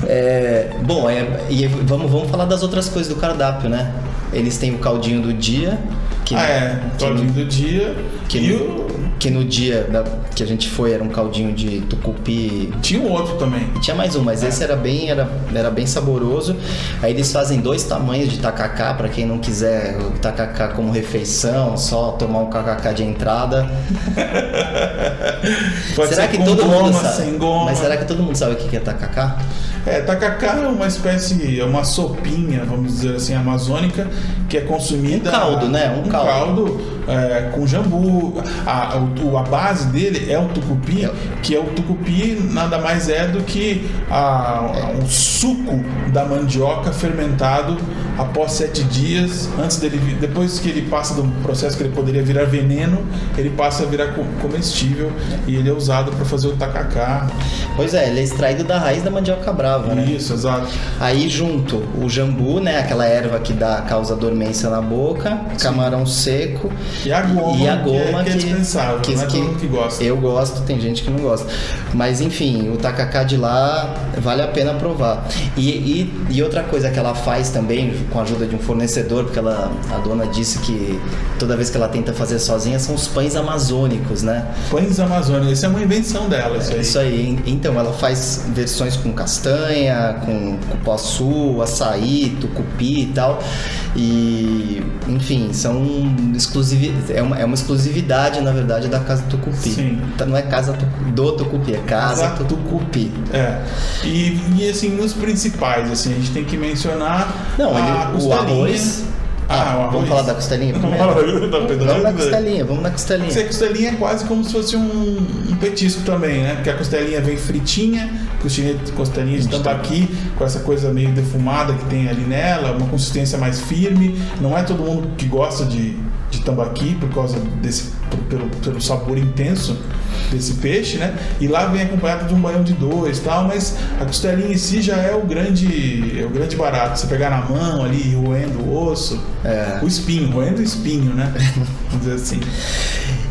É, 0.07 0.69
bom, 0.83 1.09
é, 1.09 1.25
e 1.49 1.67
vamos, 1.67 2.09
vamos 2.11 2.29
falar 2.29 2.45
das 2.45 2.63
outras 2.63 2.87
coisas 2.89 3.13
do 3.13 3.19
cardápio, 3.19 3.69
né? 3.69 3.91
Eles 4.31 4.57
têm 4.57 4.73
o 4.73 4.77
caldinho 4.79 5.21
do 5.21 5.33
dia. 5.33 5.77
Que, 6.25 6.35
Ah, 6.35 6.41
é. 6.47 6.79
que, 6.97 7.05
Todinho 7.05 7.31
do 7.31 7.45
dia. 7.45 7.95
que, 8.29 8.37
e 8.37 8.53
o... 8.53 8.87
que 9.23 9.29
no 9.29 9.45
dia 9.45 9.85
da- 9.89 10.03
que 10.35 10.43
a 10.43 10.45
gente 10.45 10.67
foi 10.69 10.91
era 10.91 11.01
um 11.01 11.07
caldinho 11.07 11.53
de 11.53 11.79
tucupi 11.81 12.73
Tinha 12.81 12.99
um 12.99 13.09
outro 13.09 13.37
também. 13.37 13.69
E 13.73 13.79
Tinha 13.79 13.95
mais 13.95 14.17
um, 14.17 14.21
mas 14.21 14.43
esse 14.43 14.61
era 14.61 14.75
bem, 14.75 15.09
era, 15.09 15.29
era 15.55 15.71
bem 15.71 15.87
saboroso. 15.87 16.57
Aí 17.01 17.13
eles 17.13 17.31
fazem 17.31 17.61
dois 17.61 17.83
tamanhos 17.85 18.29
de 18.29 18.39
tacacá, 18.39 18.93
para 18.93 19.07
quem 19.07 19.25
não 19.25 19.37
quiser 19.37 19.97
o 19.97 20.11
tacacá 20.19 20.67
como 20.67 20.91
refeição, 20.91 21.77
só 21.77 22.11
tomar 22.11 22.39
um 22.39 22.47
tacacá 22.47 22.91
de 22.91 23.03
entrada. 23.03 23.65
Pode 25.95 26.09
será 26.13 26.23
ser 26.23 26.37
que 26.37 26.43
todo 26.43 26.61
goma, 26.65 26.81
mundo 26.81 26.93
sabe? 26.93 27.37
Mas 27.65 27.77
será 27.77 27.95
que 27.95 28.05
todo 28.05 28.21
mundo 28.23 28.35
sabe 28.35 28.53
o 28.53 28.55
que 28.57 28.75
é 28.75 28.79
tacacá? 28.81 29.37
É, 29.85 29.99
tacacá 29.99 30.55
é 30.63 30.67
uma 30.67 30.87
espécie, 30.87 31.59
é 31.59 31.63
uma 31.65 31.83
sopinha, 31.83 32.63
vamos 32.65 32.93
dizer 32.93 33.15
assim, 33.15 33.33
amazônica, 33.35 34.07
que 34.47 34.57
é 34.57 34.61
consumida. 34.61 35.29
Um 35.29 35.33
caldo, 35.33 35.67
né? 35.67 35.93
Um 35.97 36.07
Um, 36.07 36.09
caldo. 36.09 36.27
caldo, 36.29 36.81
é, 37.07 37.49
com 37.53 37.67
jambu. 37.67 38.41
A, 38.65 38.97
o- 39.23 39.37
a 39.37 39.43
base 39.43 39.87
dele 39.87 40.31
é 40.31 40.39
o 40.39 40.47
tucupi, 40.49 41.03
É. 41.05 41.11
que 41.41 41.53
é 41.53 41.59
o 41.59 41.63
tucupi 41.65 42.37
nada 42.51 42.77
mais 42.79 43.09
é 43.09 43.27
do 43.27 43.41
que 43.43 43.89
a, 44.09 44.91
um 45.01 45.05
suco 45.05 45.83
da 46.13 46.23
mandioca 46.23 46.93
fermentado 46.93 47.75
após 48.17 48.53
sete 48.53 48.83
dias, 48.85 49.49
antes 49.61 49.77
dele 49.77 49.97
vir- 49.97 50.15
depois 50.15 50.59
que 50.59 50.69
ele 50.69 50.83
passa 50.83 51.13
do 51.15 51.23
processo 51.41 51.75
que 51.75 51.83
ele 51.83 51.93
poderia 51.93 52.23
virar 52.23 52.45
veneno, 52.45 52.99
ele 53.37 53.49
passa 53.49 53.83
a 53.83 53.85
virar 53.85 54.13
co- 54.13 54.23
comestível 54.41 55.11
e 55.47 55.55
ele 55.55 55.67
é 55.69 55.73
usado 55.73 56.11
para 56.11 56.23
fazer 56.23 56.47
o 56.47 56.55
tacacá. 56.55 57.27
Pois 57.75 57.93
é, 57.93 58.07
ele 58.07 58.19
é 58.19 58.23
extraído 58.23 58.63
da 58.63 58.77
raiz 58.77 59.01
da 59.03 59.09
mandioca 59.09 59.51
brava, 59.51 59.72
né? 59.79 60.05
Isso, 60.05 60.33
exato. 60.33 60.67
Aí 60.99 61.29
junto 61.29 61.83
o 62.01 62.09
jambu, 62.09 62.59
né? 62.59 62.79
Aquela 62.79 63.05
erva 63.05 63.39
que 63.39 63.53
dá 63.53 63.81
causa 63.81 64.15
dormência 64.15 64.69
na 64.69 64.81
boca, 64.81 65.39
camarão 65.59 66.05
seco 66.05 66.71
E 67.05 67.11
a 67.11 67.21
goma, 67.21 67.57
e 67.57 67.67
a 67.69 67.77
que 67.77 67.95
é- 67.95 68.05
goma 68.05 68.23
que 68.23 68.29
é 68.29 68.33
dispensável, 68.33 68.99
não 69.15 69.23
é 69.23 69.25
todo 69.25 69.59
que 69.59 69.67
gosta. 69.67 70.03
Eu 70.03 70.17
gosto, 70.17 70.61
tem 70.61 70.79
gente 70.79 71.03
que 71.03 71.09
não 71.09 71.19
gosta. 71.19 71.47
Mas 71.93 72.21
enfim, 72.21 72.69
o 72.69 72.77
tacacá 72.77 73.23
de 73.23 73.37
lá 73.37 73.93
vale 74.17 74.41
a 74.41 74.47
pena 74.47 74.73
provar. 74.73 75.27
E, 75.55 75.69
e, 75.69 76.13
e 76.29 76.43
outra 76.43 76.63
coisa 76.63 76.89
que 76.89 76.97
ela 76.99 77.13
faz 77.13 77.49
também, 77.49 77.93
com 78.11 78.19
a 78.19 78.23
ajuda 78.23 78.45
de 78.45 78.55
um 78.55 78.59
fornecedor, 78.59 79.25
porque 79.25 79.39
ela, 79.39 79.71
a 79.91 79.97
dona 79.97 80.25
disse 80.27 80.59
que 80.59 80.99
toda 81.39 81.55
vez 81.55 81.69
que 81.69 81.77
ela 81.77 81.87
tenta 81.87 82.13
fazer 82.13 82.39
sozinha 82.39 82.79
são 82.79 82.95
os 82.95 83.07
pães 83.07 83.35
amazônicos, 83.35 84.23
né? 84.23 84.45
Pães 84.69 84.99
Amazônia, 84.99 85.51
isso 85.51 85.65
é 85.65 85.69
uma 85.69 85.81
invenção 85.81 86.29
dela, 86.29 86.57
isso 86.57 86.71
aí. 86.73 86.81
Isso 86.81 86.99
aí. 86.99 87.39
Então, 87.45 87.79
ela 87.79 87.93
faz 87.93 88.45
versões 88.49 88.95
com 88.95 89.11
castanha, 89.11 89.62
com 90.25 90.57
cupuaçu, 90.69 91.61
açaí, 91.61 92.37
tucupi 92.41 93.01
e 93.01 93.05
tal. 93.07 93.41
E, 93.95 94.81
enfim, 95.07 95.53
são 95.53 95.83
exclusivi 96.35 96.93
é, 97.09 97.21
uma, 97.21 97.37
é 97.37 97.45
uma 97.45 97.53
exclusividade, 97.53 98.41
na 98.41 98.51
verdade, 98.51 98.87
da 98.87 98.99
Casa 98.99 99.23
Tucupi. 99.29 99.69
Sim. 99.69 100.01
Tá, 100.17 100.25
Não 100.25 100.35
é 100.35 100.41
Casa 100.41 100.75
do 101.13 101.31
Tucupi, 101.33 101.75
é 101.75 101.79
Casa, 101.79 102.29
Casa 102.29 102.43
Tucupi. 102.43 103.11
É. 103.31 103.61
E, 104.03 104.39
e 104.57 104.69
assim, 104.69 104.89
nos 104.89 105.13
principais, 105.13 105.91
assim, 105.91 106.11
a 106.11 106.15
gente 106.15 106.31
tem 106.31 106.43
que 106.43 106.57
mencionar 106.57 107.55
Não, 107.57 107.71
ele- 107.77 108.23
o 108.23 108.33
arroz. 108.33 109.03
Ah, 109.49 109.73
arroz. 109.73 109.93
Vamos 109.93 110.09
falar 110.09 110.21
da 110.23 110.33
costelinha 110.33 110.73
primeiro? 110.73 110.97
Tá 110.97 111.59
vamos 111.85 112.03
na 112.03 112.13
costelinha, 112.13 112.65
vamos 112.65 112.83
na 112.83 112.91
costelinha. 112.91 113.27
Essa 113.29 113.43
costelinha 113.43 113.89
é 113.89 113.95
quase 113.95 114.25
como 114.25 114.43
se 114.43 114.51
fosse 114.51 114.75
um, 114.75 115.17
um 115.49 115.55
petisco 115.57 116.01
também, 116.03 116.43
né? 116.43 116.55
Porque 116.55 116.69
a 116.69 116.77
costelinha 116.77 117.21
vem 117.21 117.37
fritinha, 117.37 118.09
costelinha, 118.41 118.75
costelinha 118.95 119.39
de 119.39 119.47
tambaqui, 119.49 120.07
com 120.37 120.45
essa 120.45 120.59
coisa 120.59 120.91
meio 120.91 121.11
defumada 121.11 121.73
que 121.73 121.85
tem 121.85 122.09
ali 122.09 122.21
nela, 122.21 122.71
uma 122.71 122.87
consistência 122.87 123.37
mais 123.37 123.61
firme. 123.61 124.19
Não 124.39 124.57
é 124.57 124.63
todo 124.63 124.83
mundo 124.83 125.09
que 125.17 125.25
gosta 125.25 125.65
de 125.65 125.97
tambaqui 126.43 126.95
por 126.95 127.09
causa 127.09 127.39
desse 127.61 127.91
pelo, 128.29 128.47
pelo 128.63 128.81
sabor 128.81 129.17
intenso 129.17 129.77
desse 130.31 130.53
peixe, 130.55 130.97
né? 130.97 131.15
E 131.39 131.47
lá 131.47 131.65
vem 131.65 131.81
acompanhado 131.81 132.27
de 132.27 132.33
um 132.33 132.39
banhão 132.39 132.63
de 132.63 132.73
dois, 132.73 133.19
tal, 133.19 133.47
mas 133.47 133.75
a 133.99 134.05
costelinha 134.05 134.51
em 134.53 134.57
si 134.57 134.81
já 134.81 134.95
é 134.97 135.15
o 135.15 135.21
grande, 135.25 136.19
é 136.19 136.25
o 136.25 136.29
grande 136.29 136.55
barato. 136.55 136.99
Você 136.99 137.07
pegar 137.07 137.29
na 137.29 137.41
mão 137.41 137.83
ali, 137.83 138.15
roendo 138.15 138.59
o 138.59 138.87
osso, 138.87 139.19
É. 139.43 139.79
o 139.81 139.87
espinho, 139.87 140.29
roendo 140.31 140.59
o 140.59 140.63
espinho, 140.63 141.13
né? 141.13 141.33
Vamos 141.89 142.05
dizer 142.05 142.15
assim. 142.15 142.39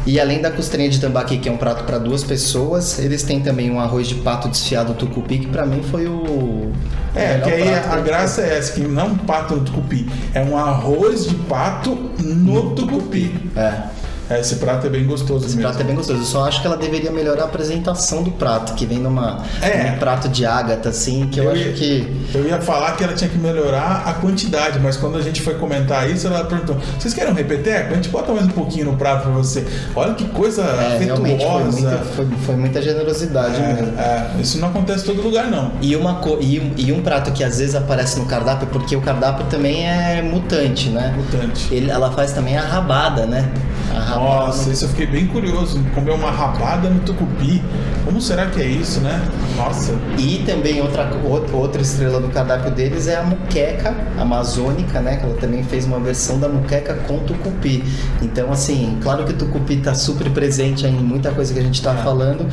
E 0.05 0.19
além 0.21 0.41
da 0.41 0.51
costelinha 0.51 0.91
de 0.91 1.01
tambaqui, 1.01 1.38
que 1.38 1.49
é 1.49 1.53
um 1.53 1.57
prato 1.57 1.85
para 1.85 1.99
duas 1.99 2.25
pessoas, 2.25 2.99
eles 2.99 3.23
têm 3.23 3.41
também 3.41 3.71
um 3.71 3.79
arroz 3.79 4.09
de 4.09 4.17
pato 4.17 4.49
desfiado 4.49 4.95
tucupi, 4.95 5.38
que 5.38 5.47
para 5.47 5.65
mim 5.65 5.83
foi 5.83 6.07
o. 6.07 6.73
É, 7.15 7.38
que 7.38 7.51
aí 7.51 7.75
a 7.75 7.81
que 7.81 8.03
graça 8.03 8.41
é 8.43 8.59
essa, 8.59 8.73
que 8.73 8.81
não 8.81 9.09
um 9.09 9.17
pato 9.17 9.55
no 9.55 9.65
tucupi, 9.65 10.09
é 10.35 10.43
um 10.43 10.57
arroz 10.57 11.27
de 11.27 11.35
pato 11.35 12.11
no 12.19 12.75
tucupi. 12.75 13.33
É. 13.57 14.02
É, 14.31 14.41
esse 14.41 14.57
prato 14.57 14.87
é 14.87 14.91
bem 14.91 15.05
gostoso 15.05 15.45
Esse 15.47 15.57
mesmo. 15.57 15.69
prato 15.71 15.83
é 15.83 15.85
bem 15.85 15.95
gostoso. 15.97 16.21
Eu 16.21 16.25
só 16.25 16.47
acho 16.49 16.61
que 16.61 16.67
ela 16.67 16.77
deveria 16.77 17.11
melhorar 17.11 17.43
a 17.43 17.47
apresentação 17.47 18.23
do 18.23 18.31
prato, 18.31 18.73
que 18.75 18.87
vem 18.87 18.99
numa 18.99 19.43
É. 19.61 19.91
num 19.91 19.99
prato 19.99 20.29
de 20.29 20.47
ágata, 20.47 20.89
assim, 20.89 21.27
que 21.27 21.39
eu, 21.41 21.51
acho 21.51 21.61
ia, 21.61 21.73
que. 21.73 22.23
eu 22.35 22.47
ia 22.47 22.61
falar 22.61 22.93
que 22.97 23.05
ela 23.05 23.13
tinha 23.15 23.29
que 23.29 23.37
melhorar 23.39 24.05
a 24.07 24.15
quantidade, 24.15 24.79
mas 24.79 24.97
quando 24.97 25.19
a 25.19 25.21
gente 25.23 25.43
foi 25.43 25.55
comentar 25.55 26.09
isso, 26.11 26.27
ela 26.29 26.45
perguntou: 26.45 26.77
vocês 26.99 27.13
querem 27.13 27.31
um 27.33 27.35
repeteco? 27.35 27.93
A 27.93 27.95
gente 27.97 28.09
bota 28.09 28.33
mais 28.33 28.47
um 28.47 28.51
pouquinho 28.51 28.87
no 28.87 28.97
prato 28.97 29.23
pra 29.25 29.33
você. 29.33 29.67
Olha 29.95 30.15
que 30.15 30.25
coisa 30.29 30.63
É, 30.63 30.99
realmente 30.99 31.45
foi 31.45 31.65
muita, 31.65 31.99
foi, 31.99 32.27
foi 32.47 32.57
muita 32.57 32.81
generosidade 32.81 33.61
mesmo. 33.61 33.99
É, 33.99 34.03
é, 34.39 34.41
isso 34.41 34.59
não 34.59 34.69
acontece 34.69 35.05
em 35.05 35.15
todo 35.15 35.23
lugar, 35.23 35.47
não. 35.51 35.73
E, 35.83 35.95
uma 35.97 36.15
co- 36.17 36.39
e, 36.41 36.59
um, 36.61 36.73
e 36.77 36.93
um 36.93 37.03
prato 37.03 37.33
que 37.33 37.43
às 37.45 37.59
vezes 37.59 37.75
aparece 37.75 38.19
no 38.19 38.27
cardápio, 38.27 38.67
porque 38.69 38.95
o 38.97 39.01
cardápio 39.01 39.45
também 39.47 39.87
é 39.87 40.23
mutante, 40.23 40.89
né? 40.89 41.13
Mutante. 41.17 41.69
Ele, 41.75 41.91
ela 41.91 42.11
faz 42.13 42.33
também 42.33 42.57
a 42.57 42.63
rabada, 42.63 43.27
né? 43.27 43.49
Nossa, 43.92 44.70
isso 44.70 44.85
eu 44.85 44.88
fiquei 44.88 45.07
bem 45.07 45.26
curioso. 45.26 45.83
Comer 45.94 46.12
uma 46.12 46.31
rabada 46.31 46.88
no 46.88 47.00
tucupi. 47.00 47.62
Como 48.05 48.20
será 48.20 48.46
que 48.46 48.61
é 48.61 48.66
isso, 48.66 49.00
né? 49.00 49.20
Nossa. 49.57 49.94
E 50.18 50.42
também 50.46 50.81
outra, 50.81 51.11
outra- 51.52 51.83
estrela 51.83 52.20
do 52.20 52.28
cardápio 52.28 52.70
deles 52.70 53.07
é 53.09 53.16
a 53.16 53.22
muqueca 53.22 53.94
amazônica, 54.18 55.00
né? 55.00 55.16
Que 55.16 55.24
ela 55.26 55.35
também 55.37 55.62
fez 55.62 55.85
uma 55.85 56.00
versão 56.00 56.38
da 56.40 56.48
muqueca 56.48 56.94
com 57.07 57.18
tucupi. 57.20 57.85
Então, 58.22 58.50
assim, 58.50 58.98
claro 59.02 59.24
que 59.24 59.33
o 59.33 59.37
tucupi 59.37 59.76
tá 59.76 59.94
super 59.94 60.31
presente 60.31 60.87
em 60.87 60.92
muita 60.92 61.31
coisa 61.33 61.52
que 61.52 61.61
a 61.61 61.62
gente 61.62 61.81
tá 61.83 61.92
É. 61.92 62.02
falando, 62.02 62.46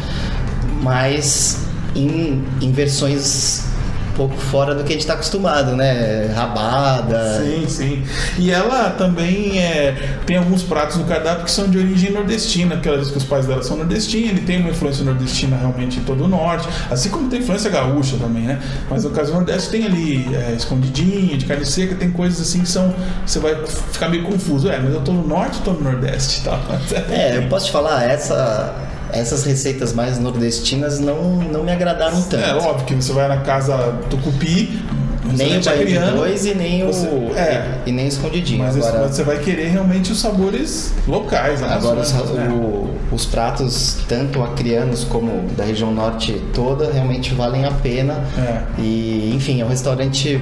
mas 0.81 1.65
em, 1.95 2.43
em 2.61 2.71
versões 2.71 3.65
pouco 4.19 4.35
fora 4.35 4.75
do 4.75 4.83
que 4.83 4.89
a 4.89 4.91
gente 4.91 5.01
está 5.01 5.13
acostumado, 5.13 5.77
né? 5.77 6.29
Rabada. 6.35 7.41
Sim, 7.41 7.65
sim. 7.69 8.03
E 8.37 8.51
ela 8.51 8.89
também 8.89 9.57
é, 9.59 10.19
tem 10.25 10.35
alguns 10.35 10.61
pratos 10.61 10.97
no 10.97 11.05
cardápio 11.05 11.45
que 11.45 11.51
são 11.51 11.69
de 11.69 11.77
origem 11.77 12.11
nordestina, 12.11 12.75
porque 12.75 12.89
ela 12.89 12.97
diz 12.97 13.09
que 13.09 13.17
os 13.17 13.23
pais 13.23 13.45
dela 13.45 13.63
são 13.63 13.77
nordestinos, 13.77 14.31
ele 14.31 14.41
tem 14.41 14.59
uma 14.59 14.71
influência 14.71 15.05
nordestina 15.05 15.55
realmente 15.55 15.99
em 15.99 16.03
todo 16.03 16.25
o 16.25 16.27
norte, 16.27 16.67
assim 16.91 17.07
como 17.07 17.29
tem 17.29 17.39
influência 17.39 17.69
gaúcha 17.69 18.17
também, 18.17 18.43
né? 18.43 18.61
Mas 18.89 19.05
no 19.05 19.11
caso 19.11 19.31
do 19.31 19.37
Nordeste 19.37 19.69
tem 19.69 19.85
ali 19.85 20.35
é, 20.35 20.53
escondidinho, 20.53 21.37
de 21.37 21.45
carne 21.45 21.65
seca, 21.65 21.95
tem 21.95 22.11
coisas 22.11 22.41
assim 22.41 22.59
que 22.59 22.69
são. 22.69 22.93
Você 23.25 23.39
vai 23.39 23.55
ficar 23.65 24.09
meio 24.09 24.23
confuso. 24.23 24.69
É, 24.69 24.79
mas 24.79 24.93
eu 24.93 24.99
tô 24.99 25.13
no 25.13 25.25
norte 25.25 25.59
ou 25.59 25.63
tô 25.63 25.71
no 25.71 25.91
Nordeste? 25.91 26.43
Tá? 26.43 26.59
É, 27.09 27.37
eu 27.37 27.43
posso 27.43 27.67
te 27.67 27.71
falar, 27.71 28.03
essa 28.03 28.88
essas 29.11 29.43
receitas 29.43 29.93
mais 29.93 30.19
nordestinas 30.19 30.99
não, 30.99 31.35
não 31.35 31.63
me 31.63 31.71
agradaram 31.71 32.21
tanto. 32.21 32.43
É 32.43 32.55
óbvio 32.55 32.85
que 32.85 32.95
você 32.95 33.11
vai 33.11 33.27
na 33.27 33.41
casa 33.41 33.99
Tucupi, 34.09 34.81
nem 35.37 35.57
o 35.57 35.61
de 35.61 35.99
dois 36.15 36.45
e 36.45 36.53
nem 36.53 36.85
você, 36.85 37.07
o 37.07 37.33
é, 37.35 37.79
e 37.85 37.91
nem 37.91 38.07
escondidinho. 38.07 38.59
Mas 38.59 38.75
agora, 38.75 39.07
você 39.07 39.23
vai 39.23 39.39
querer 39.39 39.67
realmente 39.69 40.11
os 40.11 40.19
sabores 40.19 40.93
locais. 41.07 41.61
Agora 41.63 42.01
os, 42.01 42.11
né? 42.11 42.49
o, 42.49 42.89
os 43.11 43.25
pratos 43.25 43.97
tanto 44.07 44.41
acrianos 44.41 45.03
como 45.03 45.47
da 45.55 45.63
região 45.63 45.91
norte 45.93 46.41
toda 46.53 46.91
realmente 46.91 47.33
valem 47.33 47.65
a 47.65 47.71
pena. 47.71 48.23
É. 48.37 48.81
E 48.81 49.31
enfim 49.35 49.61
é 49.61 49.65
um 49.65 49.69
restaurante 49.69 50.41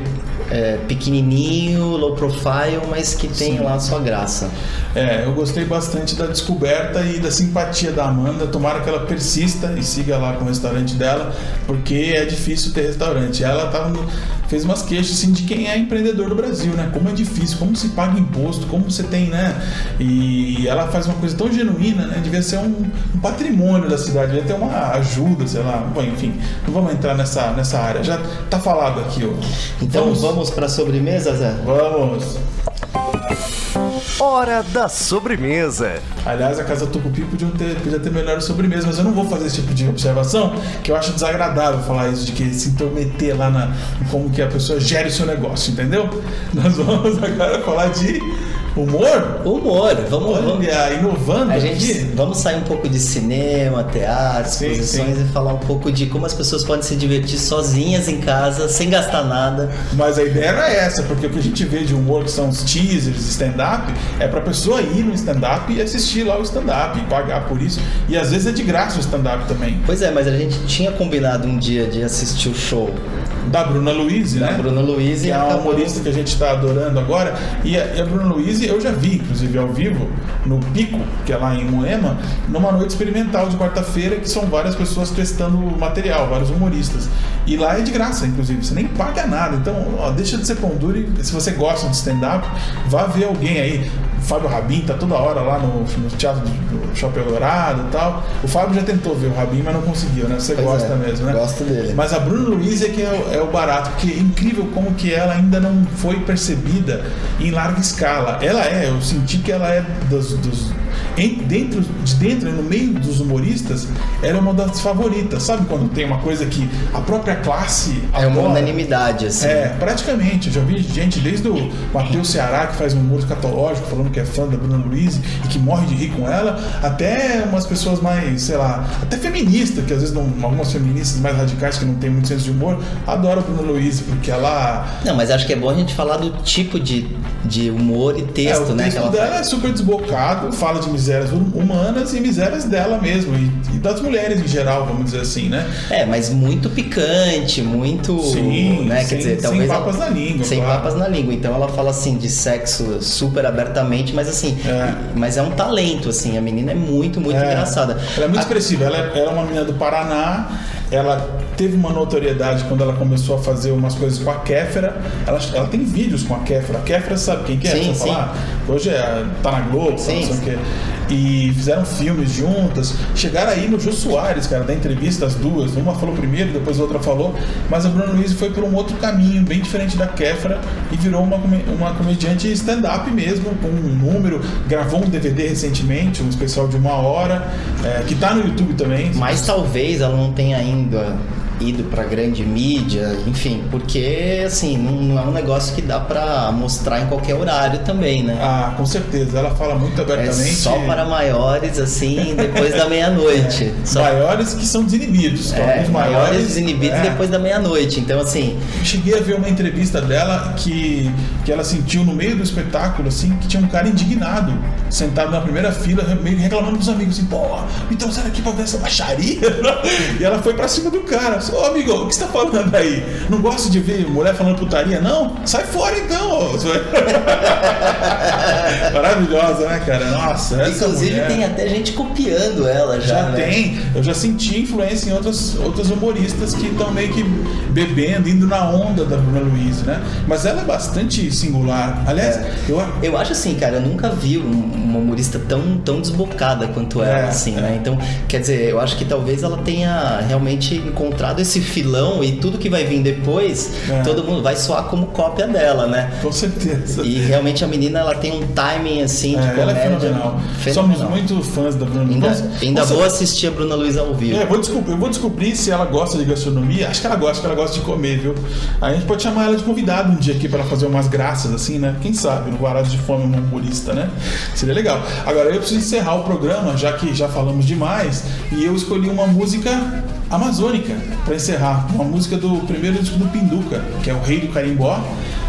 é, 0.50 0.78
pequenininho, 0.88 1.86
low 1.86 2.16
profile, 2.16 2.80
mas 2.90 3.14
que 3.14 3.28
tem 3.28 3.58
Sim. 3.58 3.64
lá 3.64 3.76
a 3.76 3.80
sua 3.80 4.00
graça. 4.00 4.50
É, 4.96 5.26
eu 5.26 5.34
gostei 5.34 5.66
bastante 5.66 6.16
da 6.16 6.26
descoberta 6.26 7.02
e 7.02 7.20
da 7.20 7.30
simpatia 7.30 7.92
da 7.92 8.06
Amanda. 8.06 8.48
Tomara 8.48 8.80
que 8.80 8.90
ela 8.90 9.02
persista 9.06 9.74
e 9.78 9.84
siga 9.84 10.18
lá 10.18 10.34
com 10.34 10.46
o 10.46 10.48
restaurante 10.48 10.96
dela, 10.96 11.34
porque 11.66 12.14
é 12.16 12.26
difícil 12.26 12.74
ter 12.74 12.84
restaurante. 12.88 13.44
Ela 13.44 13.68
tava 13.68 13.90
no- 13.90 14.08
fez 14.48 14.64
umas 14.64 14.82
queixas 14.82 15.18
assim, 15.18 15.32
de 15.32 15.44
quem 15.44 15.68
é 15.68 15.78
empreendedor 15.78 16.30
do 16.30 16.36
Brasil, 16.36 16.74
né? 16.74 16.90
Como 16.94 17.10
é 17.10 17.12
difícil, 17.12 17.58
como 17.58 17.76
se 17.76 17.90
paga 17.90 18.20
imposto, 18.20 18.66
como 18.68 18.90
você 18.90 19.04
tem, 19.04 19.28
né? 19.28 19.62
E 20.00 20.68
ela 20.68 20.88
faz 20.88 21.06
uma 21.06 21.16
coisa 21.16 21.36
tão 21.36 21.52
genuína, 21.52 22.08
né? 22.08 22.20
Devia 22.24 22.42
ser 22.42 22.58
um, 22.58 22.86
um 23.16 23.20
patrimônio 23.20 23.90
da 23.90 23.98
cidade, 23.98 24.34
devia 24.34 24.44
ter 24.44 24.54
uma 24.54 24.92
ajuda, 24.94 25.48
sei 25.48 25.62
lá. 25.62 25.78
Bom, 25.94 26.02
enfim, 26.02 26.34
não 26.66 26.74
vamos 26.74 26.94
entrar 26.94 27.16
nessa, 27.16 27.52
nessa 27.52 27.80
área. 27.80 28.04
Já 28.04 28.22
tá 28.50 28.60
falado 28.60 29.02
aqui, 29.02 29.26
ó. 29.26 29.34
Então 29.82 30.14
vamos, 30.14 30.50
para 30.50 30.70
sobremesa, 30.70 31.36
Zé? 31.36 31.56
Vamos. 31.66 32.38
Hora 34.20 34.64
da 34.64 34.90
sobremesa. 34.90 36.02
Aliás, 36.26 36.60
a 36.60 36.64
Casa 36.64 36.88
Tucupi 36.88 37.22
podia 37.22 37.48
ter, 37.50 37.76
podia 37.76 38.00
ter 38.00 38.12
melhor 38.12 38.42
sobremesa, 38.42 38.88
mas 38.88 38.98
eu 38.98 39.04
não 39.04 39.12
vou 39.12 39.30
fazer 39.30 39.46
esse 39.46 39.62
tipo 39.62 39.74
de 39.76 39.88
observação, 39.88 40.56
que 40.84 40.92
eu 40.92 40.96
acho 40.96 41.12
desagradável 41.14 41.82
falar 41.84 42.10
isso, 42.10 42.26
de 42.26 42.32
que 42.32 42.52
se 42.52 42.70
intrometer 42.70 43.38
lá 43.38 43.52
na 43.52 43.76
como 44.10 44.30
que 44.32 44.42
a 44.42 44.48
pessoa 44.48 44.80
gere 44.80 45.10
o 45.10 45.12
seu 45.12 45.28
negócio, 45.28 45.72
entendeu? 45.72 46.10
Nós 46.52 46.76
vamos 46.78 47.22
agora 47.24 47.62
falar 47.62 47.90
de 47.90 48.20
humor. 48.84 49.42
Humor, 49.46 49.96
vamos, 50.10 50.38
vamos. 50.40 50.68
Olha, 50.68 50.94
inovando 50.94 51.52
A 51.52 51.60
gente 51.60 51.92
aqui. 51.92 52.12
vamos 52.16 52.38
sair 52.38 52.56
um 52.58 52.62
pouco 52.62 52.88
de 52.90 53.00
cinema, 53.00 53.84
teatro, 53.84 54.52
Sim, 54.52 54.68
exposições 54.72 55.18
sim. 55.18 55.24
e 55.24 55.32
falar 55.32 55.54
um 55.54 55.60
pouco 55.60 55.92
de 55.92 56.06
como 56.08 56.26
as 56.26 56.34
pessoas 56.34 56.64
podem 56.64 56.84
se 56.84 56.96
divertir 56.96 57.40
sozinhas 57.40 58.08
em 58.08 58.20
casa, 58.20 58.68
sem 58.68 58.90
gastar 58.90 59.24
nada. 59.24 59.70
Mas 59.94 60.18
a 60.18 60.24
ideia 60.24 60.52
não 60.54 60.62
é 60.62 60.78
essa, 60.78 61.04
porque 61.04 61.28
o 61.28 61.30
que 61.30 61.40
a 61.40 61.44
gente 61.44 61.64
vê 61.66 61.84
de 61.84 61.94
humor, 61.94 62.24
que 62.24 62.32
são 62.32 62.50
os 62.50 62.64
teasers, 62.64 63.18
stand-up, 63.30 63.92
é 64.20 64.28
pra 64.28 64.42
pessoa 64.42 64.82
ir 64.82 65.04
no 65.04 65.14
stand-up 65.14 65.72
e 65.72 65.82
assistir 65.82 66.24
lá 66.24 66.38
o 66.38 66.44
stand-up, 66.44 66.98
e 67.00 67.04
pagar 67.04 67.48
por 67.48 67.62
isso. 67.62 67.80
E 68.10 68.18
às 68.18 68.32
vezes 68.32 68.48
é 68.48 68.52
de 68.52 68.64
graça 68.64 68.98
o 68.98 69.00
stand-up 69.00 69.46
também. 69.48 69.82
Pois 69.86 70.02
é, 70.02 70.12
mas 70.12 70.28
a 70.28 70.32
gente 70.32 70.58
tinha 70.66 70.92
combinado 70.92 71.48
um 71.48 71.58
dia 71.58 71.88
de 71.88 72.04
assistir 72.04 72.50
o 72.50 72.56
show 72.56 72.94
Da 73.50 73.64
Bruna 73.64 73.92
Luiz, 73.92 74.34
da 74.34 74.48
né? 74.48 74.58
Bruna 74.58 74.82
Luiz 74.82 75.22
que 75.22 75.32
é 75.32 75.38
uma 75.38 75.56
humorista 75.56 76.00
que 76.02 76.10
a 76.10 76.12
gente 76.12 76.28
está 76.28 76.52
adorando 76.52 77.00
agora. 77.00 77.36
E 77.64 77.78
a, 77.78 78.02
a 78.02 78.06
Bruna 78.06 78.34
Luiz 78.34 78.62
eu 78.62 78.80
já 78.80 78.92
vi, 78.92 79.16
inclusive 79.16 79.58
ao 79.58 79.68
vivo, 79.70 80.08
no 80.46 80.60
Pico, 80.74 81.00
que 81.26 81.34
é 81.34 81.38
lá 81.38 81.56
em 81.56 81.66
Moema, 81.66 82.18
numa 82.48 82.72
noite 82.72 82.92
experimental 82.92 83.50
de 83.50 83.58
quarta-feira, 83.58 84.18
que 84.18 84.30
são 84.30 84.46
várias 84.46 84.76
pessoas 84.76 85.10
testando 85.10 85.58
material, 85.58 86.28
vários 86.28 86.50
humoristas. 86.50 87.10
E 87.46 87.56
lá 87.56 87.78
é 87.78 87.82
de 87.82 87.92
graça, 87.92 88.26
inclusive, 88.26 88.64
você 88.64 88.74
nem 88.74 88.88
paga 88.88 89.26
nada. 89.26 89.56
Então, 89.56 89.74
ó, 90.00 90.12
deixa 90.12 90.38
de 90.38 90.46
ser 90.46 90.56
pão 90.56 90.72
duro 90.72 90.98
e 90.98 91.24
se 91.24 91.32
você 91.32 91.52
gosta 91.52 91.88
de 91.88 91.96
stand-up, 91.96 92.46
vá 92.88 93.04
ver 93.04 93.26
alguém 93.26 93.60
aí. 93.60 93.92
O 94.18 94.22
Fábio 94.22 94.50
Rabin 94.50 94.82
tá 94.82 94.94
toda 94.96 95.16
hora 95.16 95.42
lá 95.42 95.60
no, 95.60 95.82
no 95.82 96.10
Teatro 96.18 96.42
do 96.42 96.96
Shopping 96.96 97.22
Dourado 97.22 97.84
e 97.88 97.92
tal. 97.92 98.24
O 98.44 98.48
Fábio 98.48 98.76
já 98.76 98.84
tentou 98.84 99.16
ver 99.16 99.28
o 99.28 99.34
Rabin, 99.34 99.62
mas 99.64 99.74
não 99.74 99.82
conseguiu, 99.82 100.28
né? 100.28 100.36
Você 100.40 100.54
Pois 100.54 100.68
gosta 100.68 100.94
é, 100.94 100.96
mesmo, 100.96 101.26
né? 101.28 101.34
gosto 101.34 101.64
dele. 101.64 101.94
Mas 101.96 102.14
a 102.14 102.20
Bruna 102.20 102.50
Luiz 102.50 102.82
é 102.82 102.90
que 102.90 103.02
é 103.02 103.10
o, 103.10 103.34
é 103.34 103.42
o 103.42 103.48
barato, 103.48 103.92
porque 103.92 104.12
é 104.12 104.18
incrível 104.18 104.68
como 104.74 104.94
que 104.96 105.14
ela 105.14 105.34
ainda 105.34 105.60
não 105.60 105.86
foi 105.96 106.20
percebida 106.22 107.06
em 107.40 107.52
larga 107.52 107.80
escala. 107.80 108.40
Ela 108.42 108.66
é, 108.66 108.90
eu 108.90 109.02
senti 109.02 109.38
que 109.38 109.52
ela 109.52 109.70
é 109.70 109.86
dos, 110.10 110.34
dos 110.34 110.72
dentro 111.26 111.82
de 112.04 112.16
dentro, 112.16 112.52
no 112.52 112.62
meio 112.64 112.94
dos 112.94 113.20
humoristas, 113.20 113.88
ela 114.22 114.38
é 114.38 114.42
uma 114.42 114.54
das 114.54 114.80
favoritas. 114.80 115.44
Sabe 115.44 115.66
quando 115.66 115.90
tem 115.90 116.06
uma 116.06 116.20
coisa 116.20 116.46
que 116.46 116.70
a 116.94 117.00
própria 117.02 117.36
classe 117.38 118.04
É 118.14 118.20
uma 118.28 118.38
adora? 118.40 118.50
unanimidade, 118.50 119.26
assim. 119.26 119.48
É, 119.48 119.76
praticamente. 119.80 120.48
Eu 120.48 120.54
já 120.54 120.62
vi 120.62 120.78
gente 120.80 121.20
desde 121.20 121.48
o 121.48 121.72
Matheus 121.94 122.30
Ceará, 122.30 122.68
que 122.68 122.76
faz 122.76 122.94
um 122.94 123.00
humor 123.00 123.26
catológico, 123.26 123.88
falando 123.88 124.12
que 124.12 124.20
é 124.20 124.26
fã 124.26 124.48
da 124.48 124.58
Bruna 124.58 124.78
Luiz 124.78 125.20
e 125.44 125.48
que 125.48 125.58
morre 125.58 125.88
de 125.88 125.96
rir 125.96 126.10
com 126.12 126.28
ela, 126.30 126.60
até 126.84 127.44
umas 127.50 127.66
pessoas 127.66 128.00
mais, 128.02 128.44
sei 128.44 128.58
lá, 128.58 128.88
até 129.02 129.18
feministas, 129.18 129.84
que 129.86 129.94
às 129.94 130.00
vezes 130.02 130.14
não, 130.14 130.32
algumas 130.44 130.72
feministas 130.72 131.20
mais 131.20 131.36
radicais 131.36 131.78
que 131.78 131.86
não 131.86 131.96
têm 131.96 132.10
muito 132.10 132.28
senso 132.28 132.44
de 132.46 132.52
humor, 132.52 132.80
adoram 133.08 133.42
a 133.42 133.46
Bruna 133.46 133.62
Luiz, 133.72 134.02
porque 134.02 134.30
ela. 134.30 134.86
Não, 135.04 135.16
mas 135.16 135.32
acho 135.32 135.48
que 135.48 135.54
é 135.54 135.56
bom 135.56 135.70
a 135.70 135.74
gente 135.74 135.94
falar 135.96 136.18
do 136.18 136.30
tipo 136.44 136.80
de, 136.80 137.08
de 137.46 137.70
humor 137.72 138.18
e 138.18 138.22
É, 138.22 138.26
texto, 138.26 138.72
o 138.72 138.76
né? 138.76 138.84
texto 138.86 138.98
que 138.98 139.04
ela 139.04 139.12
dela 139.12 139.28
faz. 139.36 139.40
é 139.42 139.44
super 139.50 139.72
desbocado, 139.72 140.52
fala 140.52 140.80
de 140.80 140.90
misérias 141.08 141.32
hum- 141.32 141.52
humanas 141.56 142.14
e 142.14 142.20
misérias 142.20 142.66
dela 142.66 142.98
mesmo, 143.00 143.34
e, 143.36 143.50
e 143.76 143.80
das 143.80 144.02
mulheres 144.02 144.42
em 144.42 144.48
geral, 144.48 144.86
vamos 144.86 145.06
dizer 145.06 145.22
assim, 145.22 145.48
né? 145.48 145.66
É, 145.90 146.06
mas 146.06 146.30
muito 146.30 146.70
picante, 146.70 147.62
muito. 147.62 148.20
Sim, 148.22 148.86
né? 148.86 149.00
sem- 149.00 149.08
Quer 149.10 149.16
dizer, 149.16 149.30
sem 149.36 149.42
talvez. 149.42 149.70
ela- 149.70 149.80
papas 149.80 149.98
na 149.98 150.10
língua, 150.10 150.44
Sem 150.46 150.60
claro. 150.60 150.74
papas 150.82 150.96
na 151.00 151.08
língua. 151.08 151.34
Então 151.34 151.54
ela 151.56 151.70
fala 151.70 151.92
assim 151.92 152.18
de 152.18 152.30
sexo 152.30 153.02
super 153.02 153.46
abertamente, 153.46 154.14
mas 154.14 154.28
assim. 154.28 154.58
É. 154.66 154.94
Mas 155.16 155.38
é 155.38 155.42
um 155.42 155.52
talento, 155.52 156.10
assim. 156.10 156.38
A 156.38 156.42
menina 156.42 156.72
é 156.72 156.76
muito, 156.76 157.22
muito 157.22 157.38
É. 157.40 157.46
engraçada. 157.46 157.98
Ela 158.16 158.26
é 158.26 158.28
muito 158.28 158.40
A- 158.40 158.42
expressiva. 158.42 158.84
Ela, 158.86 158.98
é- 158.98 159.20
ela 159.20 159.32
é 159.32 159.34
uma 159.34 159.44
menina 159.44 159.64
do 159.64 159.74
Paraná. 159.74 160.48
Ela 160.90 161.42
teve 161.58 161.76
uma 161.76 161.90
notoriedade 161.92 162.64
quando 162.66 162.82
ela 162.82 162.94
começou 162.94 163.36
a 163.36 163.40
fazer 163.40 163.72
umas 163.72 163.94
coisas 163.96 164.20
com 164.20 164.30
a 164.32 164.36
Kéfera. 164.36 164.96
Ela, 165.26 165.40
ela 165.54 165.68
tem 165.68 165.84
vídeos 165.84 166.24
com 166.24 166.34
a 166.36 166.40
Kéfera. 166.40 166.80
A 166.80 166.82
Kéfera 166.82 167.18
sabe 167.18 167.44
quem 167.44 167.58
que 167.58 167.68
é? 167.68 167.72
Sim, 167.72 167.94
sim. 167.94 168.08
falar? 168.08 168.36
Hoje 168.70 168.90
é, 168.90 169.26
tá 169.44 169.52
na 169.52 169.60
Globo, 169.62 169.98
Sim, 169.98 170.22
não 170.22 170.24
sei 170.24 170.34
sim. 170.34 170.40
o 170.40 170.44
quê. 170.44 170.58
E 171.10 171.52
fizeram 171.56 171.86
filmes 171.86 172.32
juntas. 172.32 172.94
Chegaram 173.16 173.52
aí 173.52 173.68
no 173.68 173.80
Jô 173.80 173.92
Soares, 173.92 174.48
cara, 174.48 174.64
da 174.64 174.74
entrevista, 174.74 175.26
as 175.26 175.36
duas. 175.36 175.76
Uma 175.76 175.96
falou 175.96 176.16
primeiro, 176.16 176.52
depois 176.52 176.80
a 176.80 176.84
outra 176.84 177.00
falou. 177.00 177.36
Mas 177.70 177.86
a 177.86 177.90
Bruna 177.90 178.14
Luiz 178.14 178.34
foi 178.34 178.50
por 178.52 178.64
um 178.64 178.74
outro 178.76 178.98
caminho, 178.98 179.44
bem 179.44 179.62
diferente 179.62 179.98
da 179.98 180.08
Kéfera, 180.08 180.60
e 180.92 180.98
virou 180.98 181.24
uma, 181.24 181.38
uma 181.38 181.94
comediante 181.96 182.52
stand-up 182.52 183.10
mesmo, 183.12 183.56
com 183.62 183.68
um 183.68 184.12
número. 184.12 184.42
Gravou 184.68 185.04
um 185.04 185.10
DVD 185.10 185.48
recentemente, 185.48 186.22
um 186.22 186.30
especial 186.30 186.68
de 186.68 186.76
uma 186.76 186.94
hora, 186.94 187.48
é, 187.84 188.04
que 188.06 188.16
tá 188.16 188.34
no 188.34 188.46
YouTube 188.46 188.74
também. 188.74 189.12
Mas 189.16 189.42
talvez 189.42 190.02
ela 190.02 190.16
não 190.16 190.32
tenha 190.34 190.58
ainda 190.58 191.16
ido 191.60 191.84
pra 191.86 192.04
grande 192.04 192.44
mídia, 192.46 193.18
enfim, 193.26 193.64
porque 193.72 194.44
assim, 194.46 194.78
não, 194.78 195.18
é 195.20 195.22
um 195.24 195.32
negócio 195.32 195.74
que 195.74 195.82
dá 195.82 196.00
pra 196.00 196.52
mostrar 196.52 197.02
em 197.02 197.08
qualquer 197.08 197.36
horário 197.36 197.80
também, 197.80 198.24
né? 198.24 198.38
Ah, 198.42 198.74
com 198.78 198.86
certeza. 198.86 199.40
Ela 199.40 199.52
fala 199.56 199.76
muito 199.76 200.00
É 200.00 200.04
abertamente. 200.04 200.56
só 200.56 200.78
para 200.86 201.06
maiores, 201.06 201.80
assim, 201.80 202.36
depois 202.36 202.76
da 202.76 202.88
meia-noite. 202.88 203.74
Só 203.84 204.02
Maiores 204.02 204.54
que 204.54 204.66
são 204.66 204.84
desinibidos. 204.84 205.54
é, 205.54 205.74
Alguns 205.80 205.90
maiores 205.90 206.40
desinibidos 206.48 206.98
é. 206.98 207.02
depois 207.04 207.30
da 207.30 207.40
meia-noite. 207.40 208.00
Então, 208.00 208.20
assim, 208.20 208.58
Cheguei 208.84 209.18
a 209.18 209.22
ver 209.22 209.36
uma 209.36 209.50
entrevista 209.50 210.02
dela 210.02 210.54
que, 210.58 211.12
que 211.46 211.52
ela 211.52 211.64
sentiu 211.64 212.04
no 212.04 212.14
meio 212.14 212.36
do 212.36 212.44
espetáculo, 212.44 213.08
assim, 213.08 213.36
que 213.38 213.48
tinha 213.48 213.62
um 213.64 213.68
cara 213.68 213.88
indignado, 213.88 214.54
sentado 214.90 215.32
na 215.32 215.42
primeira 215.42 215.72
fila, 215.72 216.04
meio 216.22 216.38
reclamando 216.38 216.78
dos 216.78 216.90
amigos, 216.90 217.18
assim, 217.18 217.28
pô, 217.28 217.58
me 217.90 217.96
trouxeram 217.96 218.28
aqui 218.28 218.42
pra 218.42 218.52
ver 218.52 218.64
essa 218.64 218.78
baixaria. 218.78 219.40
e 220.20 220.24
ela 220.24 220.40
foi 220.42 220.54
pra 220.54 220.68
cima 220.68 220.90
do 220.90 221.00
cara, 221.02 221.40
ô 221.54 221.66
amigo, 221.66 221.92
o 221.94 222.08
que 222.08 222.16
você 222.16 222.22
tá 222.22 222.28
falando 222.28 222.74
aí? 222.76 223.04
Não 223.30 223.42
gosta 223.42 223.70
de 223.70 223.80
ver 223.80 224.08
mulher 224.10 224.34
falando 224.36 224.58
putaria? 224.58 225.00
Não? 225.02 225.36
Sai 225.46 225.64
fora 225.66 225.98
então! 225.98 226.56
ô." 226.56 226.58
maravilhosa, 228.94 229.68
né, 229.68 229.82
cara? 229.86 230.06
Nossa, 230.12 230.68
Inclusive 230.70 231.12
mulher... 231.12 231.28
tem 231.28 231.44
até 231.46 231.68
gente 231.68 231.94
copiando 231.94 232.68
ela 232.68 233.00
já. 233.00 233.08
Já 233.08 233.24
né? 233.30 233.42
tem, 233.42 233.80
eu 233.96 234.04
já 234.04 234.14
senti 234.14 234.60
influência 234.62 235.10
em 235.10 235.14
outras, 235.14 235.56
outros 235.58 235.90
humoristas 235.90 236.54
que 236.54 236.68
estão 236.68 236.92
meio 236.92 237.12
que 237.14 237.24
bebendo, 237.72 238.28
indo 238.30 238.46
na 238.48 238.70
onda 238.70 239.06
da 239.06 239.18
Bruna 239.18 239.40
Luiz, 239.40 239.82
né? 239.84 240.02
Mas 240.28 240.46
ela 240.46 240.62
é 240.62 240.66
bastante 240.66 241.32
singular. 241.34 242.04
Aliás, 242.06 242.38
É. 242.38 242.52
eu, 242.70 242.78
Eu 243.02 243.18
acho 243.18 243.32
assim, 243.32 243.56
cara, 243.56 243.76
eu 243.76 243.82
nunca 243.82 244.10
vi 244.10 244.38
um- 244.38 244.72
uma 244.74 245.00
humorista 245.00 245.40
tão, 245.40 245.78
tão 245.78 246.02
desbocada 246.02 246.68
quanto 246.68 247.02
ela, 247.02 247.20
É, 247.20 247.24
assim, 247.28 247.58
é. 247.58 247.62
né? 247.62 247.78
Então, 247.80 247.98
quer 248.28 248.40
dizer, 248.40 248.70
eu 248.70 248.80
acho 248.80 248.96
que 248.98 249.06
talvez 249.06 249.44
ela 249.44 249.58
tenha 249.58 250.20
realmente 250.28 250.76
encontrado 250.76 251.37
esse 251.42 251.60
filão 251.62 252.24
e 252.24 252.34
tudo 252.34 252.58
que 252.58 252.70
vai 252.70 252.84
vir 252.86 253.02
depois, 253.02 253.72
É. 253.90 254.02
todo 254.02 254.24
mundo 254.24 254.42
vai 254.42 254.56
soar 254.56 254.84
como 254.86 255.08
cópia 255.08 255.48
dela, 255.48 255.88
né? 255.88 256.12
com 256.22 256.32
certeza. 256.32 257.02
E 257.04 257.20
realmente 257.20 257.64
a 257.64 257.68
menina, 257.68 258.00
ela 258.00 258.16
tem 258.16 258.32
um 258.44 258.48
timing, 258.48 259.02
assim, 259.02 259.32
de 259.32 259.38
É, 259.48 259.60
ela 259.60 259.72
é 259.72 259.76
comédia 259.76 260.00
fenomenal. 260.00 260.40
fenomenal. 260.60 260.98
Somos 260.98 261.10
muito 261.10 261.42
fãs 261.44 261.76
da 261.76 261.86
Bruna. 261.86 262.14
Ainda, 262.14 262.30
Vamos- 262.30 262.62
ainda 262.62 262.82
vamos- 262.84 262.96
vou 262.98 263.06
assistir 263.06 263.48
a 263.48 263.52
Bruna 263.52 263.76
Luiz 263.76 263.98
ao 263.98 264.14
vivo. 264.14 264.38
É, 264.38 264.44
eu 264.44 264.48
vou, 264.48 264.60
descobrir, 264.60 264.92
eu 264.92 264.98
vou 264.98 265.10
descobrir 265.10 265.56
se 265.56 265.72
ela 265.72 265.86
gosta 265.86 266.18
de 266.18 266.26
gastronomia. 266.26 266.88
Acho 266.90 267.02
que 267.02 267.08
ela 267.08 267.16
gosta, 267.16 267.32
acho 267.34 267.42
que 267.42 267.46
ela 267.48 267.56
gosta 267.56 267.78
de 267.80 267.84
comer, 267.86 268.20
viu? 268.20 268.36
Aí 268.82 268.92
a 268.92 268.96
gente 268.96 269.06
pode 269.06 269.24
chamar 269.24 269.46
ela 269.46 269.56
de 269.58 269.64
convidada 269.64 270.10
um 270.12 270.16
dia 270.16 270.34
aqui 270.34 270.48
para 270.48 270.64
fazer 270.64 270.86
umas 270.86 271.08
graças, 271.08 271.54
assim, 271.54 271.78
né? 271.80 271.96
Quem 272.02 272.14
sabe, 272.14 272.52
no 272.52 272.58
Varado 272.58 272.88
de 272.90 272.98
Fome, 272.98 273.24
um 273.24 273.38
humorista, 273.38 273.94
né? 273.94 274.10
Seria 274.56 274.74
legal. 274.76 275.02
Agora, 275.26 275.50
eu 275.50 275.58
preciso 275.60 275.80
encerrar 275.80 276.16
o 276.16 276.24
programa, 276.24 276.76
já 276.78 276.94
que 276.94 277.14
já 277.14 277.28
falamos 277.28 277.66
demais, 277.66 278.24
e 278.52 278.64
eu 278.64 278.76
escolhi 278.76 279.10
uma 279.10 279.28
música 279.28 280.04
amazônica 280.30 280.96
para 281.26 281.36
encerrar. 281.36 281.88
Uma 281.94 282.04
música 282.04 282.38
do 282.38 282.66
primeiro 282.68 283.00
disco 283.00 283.18
do 283.18 283.28
Pinduca, 283.28 283.84
que 284.04 284.10
é 284.10 284.14
o 284.14 284.22
Rei 284.22 284.42
do 284.42 284.48
Carimbó. 284.50 285.00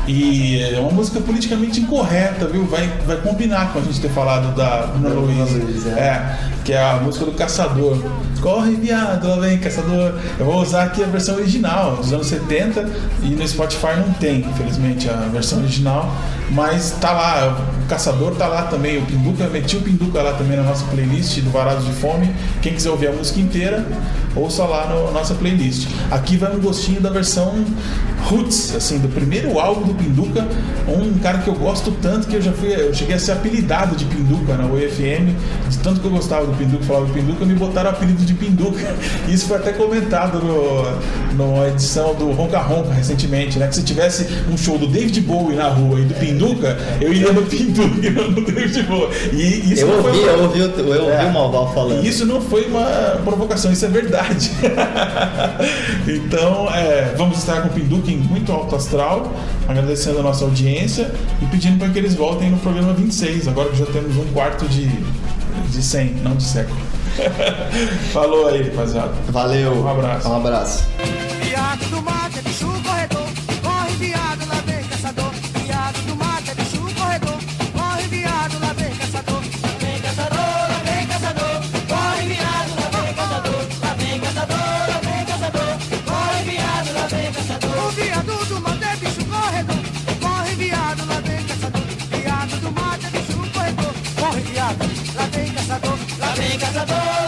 E 0.07 0.63
é 0.63 0.81
uma 0.81 0.91
música 0.91 1.21
politicamente 1.21 1.81
incorreta, 1.81 2.47
viu? 2.47 2.65
Vai, 2.65 2.89
vai 3.07 3.19
combinar 3.19 3.75
com 3.75 3.79
a 3.79 3.83
gente 3.83 4.01
ter 4.01 4.09
falado 4.09 4.57
da 4.57 4.87
Bruna. 4.87 5.11
Luiz, 5.15 5.87
é. 5.87 5.91
É, 5.91 6.39
que 6.65 6.73
é 6.73 6.83
a 6.83 6.97
música 6.97 7.27
do 7.27 7.33
Caçador. 7.33 7.99
Corre, 8.41 8.75
viado, 8.77 9.29
lá 9.29 9.37
vem, 9.37 9.59
Caçador. 9.59 10.15
Eu 10.39 10.47
vou 10.47 10.63
usar 10.63 10.85
aqui 10.85 11.05
a 11.05 11.07
versão 11.07 11.37
original, 11.37 11.97
dos 11.97 12.11
anos 12.11 12.27
70, 12.27 12.89
e 13.23 13.31
no 13.31 13.47
Spotify 13.47 13.97
não 13.99 14.15
tem, 14.15 14.41
infelizmente, 14.41 15.11
a 15.11 15.29
versão 15.31 15.59
original. 15.59 16.11
Mas 16.51 16.93
tá 16.93 17.13
lá, 17.13 17.59
o 17.85 17.87
Caçador 17.89 18.35
tá 18.37 18.47
lá 18.47 18.63
também, 18.63 18.97
o 18.97 19.03
Pinduca, 19.03 19.47
meti 19.49 19.77
o 19.77 19.83
Pinduca 19.83 20.23
lá 20.23 20.33
também 20.33 20.57
na 20.57 20.63
nossa 20.63 20.87
playlist 20.87 21.41
do 21.41 21.51
Varados 21.51 21.85
de 21.85 21.93
Fome. 21.93 22.35
Quem 22.63 22.73
quiser 22.73 22.91
ouvir 22.91 23.09
a 23.09 23.13
música 23.13 23.41
inteira, 23.41 23.85
ouça 24.39 24.65
lá 24.65 24.87
na 24.87 25.11
nossa 25.11 25.35
playlist. 25.35 25.89
Aqui 26.11 26.37
vai 26.37 26.55
um 26.55 26.61
gostinho 26.61 27.01
da 27.01 27.11
versão 27.11 27.65
Roots, 28.29 28.75
assim, 28.75 28.99
do 28.99 29.09
primeiro 29.09 29.59
álbum 29.59 29.87
do 29.87 29.95
Pinduca, 29.95 30.47
um 30.89 31.19
cara 31.19 31.39
que 31.39 31.49
eu 31.49 31.55
gosto 31.55 31.91
tanto 32.03 32.27
que 32.27 32.35
eu 32.37 32.43
já 32.43 32.53
fui, 32.53 32.69
eu 32.75 32.93
cheguei 32.93 33.15
a 33.15 33.19
ser 33.19 33.33
apelidado 33.33 33.95
de 33.97 34.05
Pinduca 34.05 34.55
na 34.57 34.67
UFM, 34.67 35.35
de 35.69 35.79
tanto 35.79 36.01
que 36.01 36.07
eu 36.07 36.11
gostava 36.11 36.45
do 36.47 36.53
Pinduca, 36.53 36.85
falava 36.85 37.07
do 37.07 37.13
Pinduca, 37.13 37.45
me 37.45 37.55
botaram 37.55 37.91
o 37.91 37.93
apelido 37.93 38.25
de 38.25 38.35
Pinduca. 38.35 38.79
Isso 39.29 39.47
foi 39.47 39.57
até 39.57 39.73
comentado 39.73 40.41
no, 40.41 40.83
na 41.63 41.69
edição 41.69 42.15
do 42.15 42.31
Ronca 42.33 42.59
Ronca 42.59 42.93
recentemente, 42.93 43.59
né? 43.59 43.67
Que 43.69 43.77
se 43.77 43.83
tivesse 43.83 44.27
um 44.53 44.57
show 44.59 44.77
do 44.79 44.87
David 44.89 45.21
Bowie 45.23 45.55
na 45.57 45.69
rua 45.69 46.01
e 46.01 46.05
do 46.05 46.15
Pinduca, 46.15 46.77
eu 47.01 47.13
iria 47.13 47.33
no 47.33 47.43
Pinduca 47.43 47.89
e 48.07 48.11
não 48.11 48.31
no 48.31 48.45
David 48.45 48.83
Bowie. 48.83 49.09
E 49.33 49.73
isso 49.73 49.83
Eu 49.83 49.91
ouvi, 50.05 50.19
uma- 50.19 50.27
eu 50.29 50.43
ouvi, 50.43 50.59
eu 50.61 51.03
ouvi 51.05 51.13
É. 51.13 51.25
o 51.25 51.33
Malval 51.33 51.73
falando. 51.73 52.05
e 52.05 52.09
isso 52.09 52.27
não 52.27 52.41
foi 52.41 52.67
uma 52.67 52.85
provocação, 53.25 53.71
isso 53.73 53.85
é 53.85 53.89
verdade. 53.89 54.28
então, 56.07 56.69
é, 56.75 57.15
vamos 57.17 57.39
estar 57.39 57.63
com 57.63 57.69
o 57.69 57.71
Pinduca 57.73 58.11
em 58.11 58.17
muito 58.17 58.53
alto 58.53 58.77
astral, 58.77 59.33
agradecendo 59.67 60.19
a 60.21 60.23
nossa 60.23 60.45
audiência 60.45 61.13
e 61.43 61.47
pedindo 61.47 61.79
para 61.79 61.89
que 61.89 61.99
eles 61.99 62.15
voltem 62.15 62.51
no 62.51 62.59
programa 62.59 62.93
26, 62.93 63.49
agora 63.49 63.71
que 63.71 63.77
já 63.77 63.87
temos 63.87 64.17
um 64.17 64.27
quarto 64.33 64.67
de, 64.69 64.87
de 65.71 65.83
100, 65.83 66.15
não 66.23 66.37
de 66.37 66.45
século. 66.45 66.79
Falou 68.13 68.49
aí, 68.49 68.69
rapaziada. 68.69 69.13
Valeu. 69.29 69.75
Um 69.83 69.89
abraço. 69.89 70.29
Um 70.29 70.37
abraço. 70.37 70.85
Lá 96.75 97.28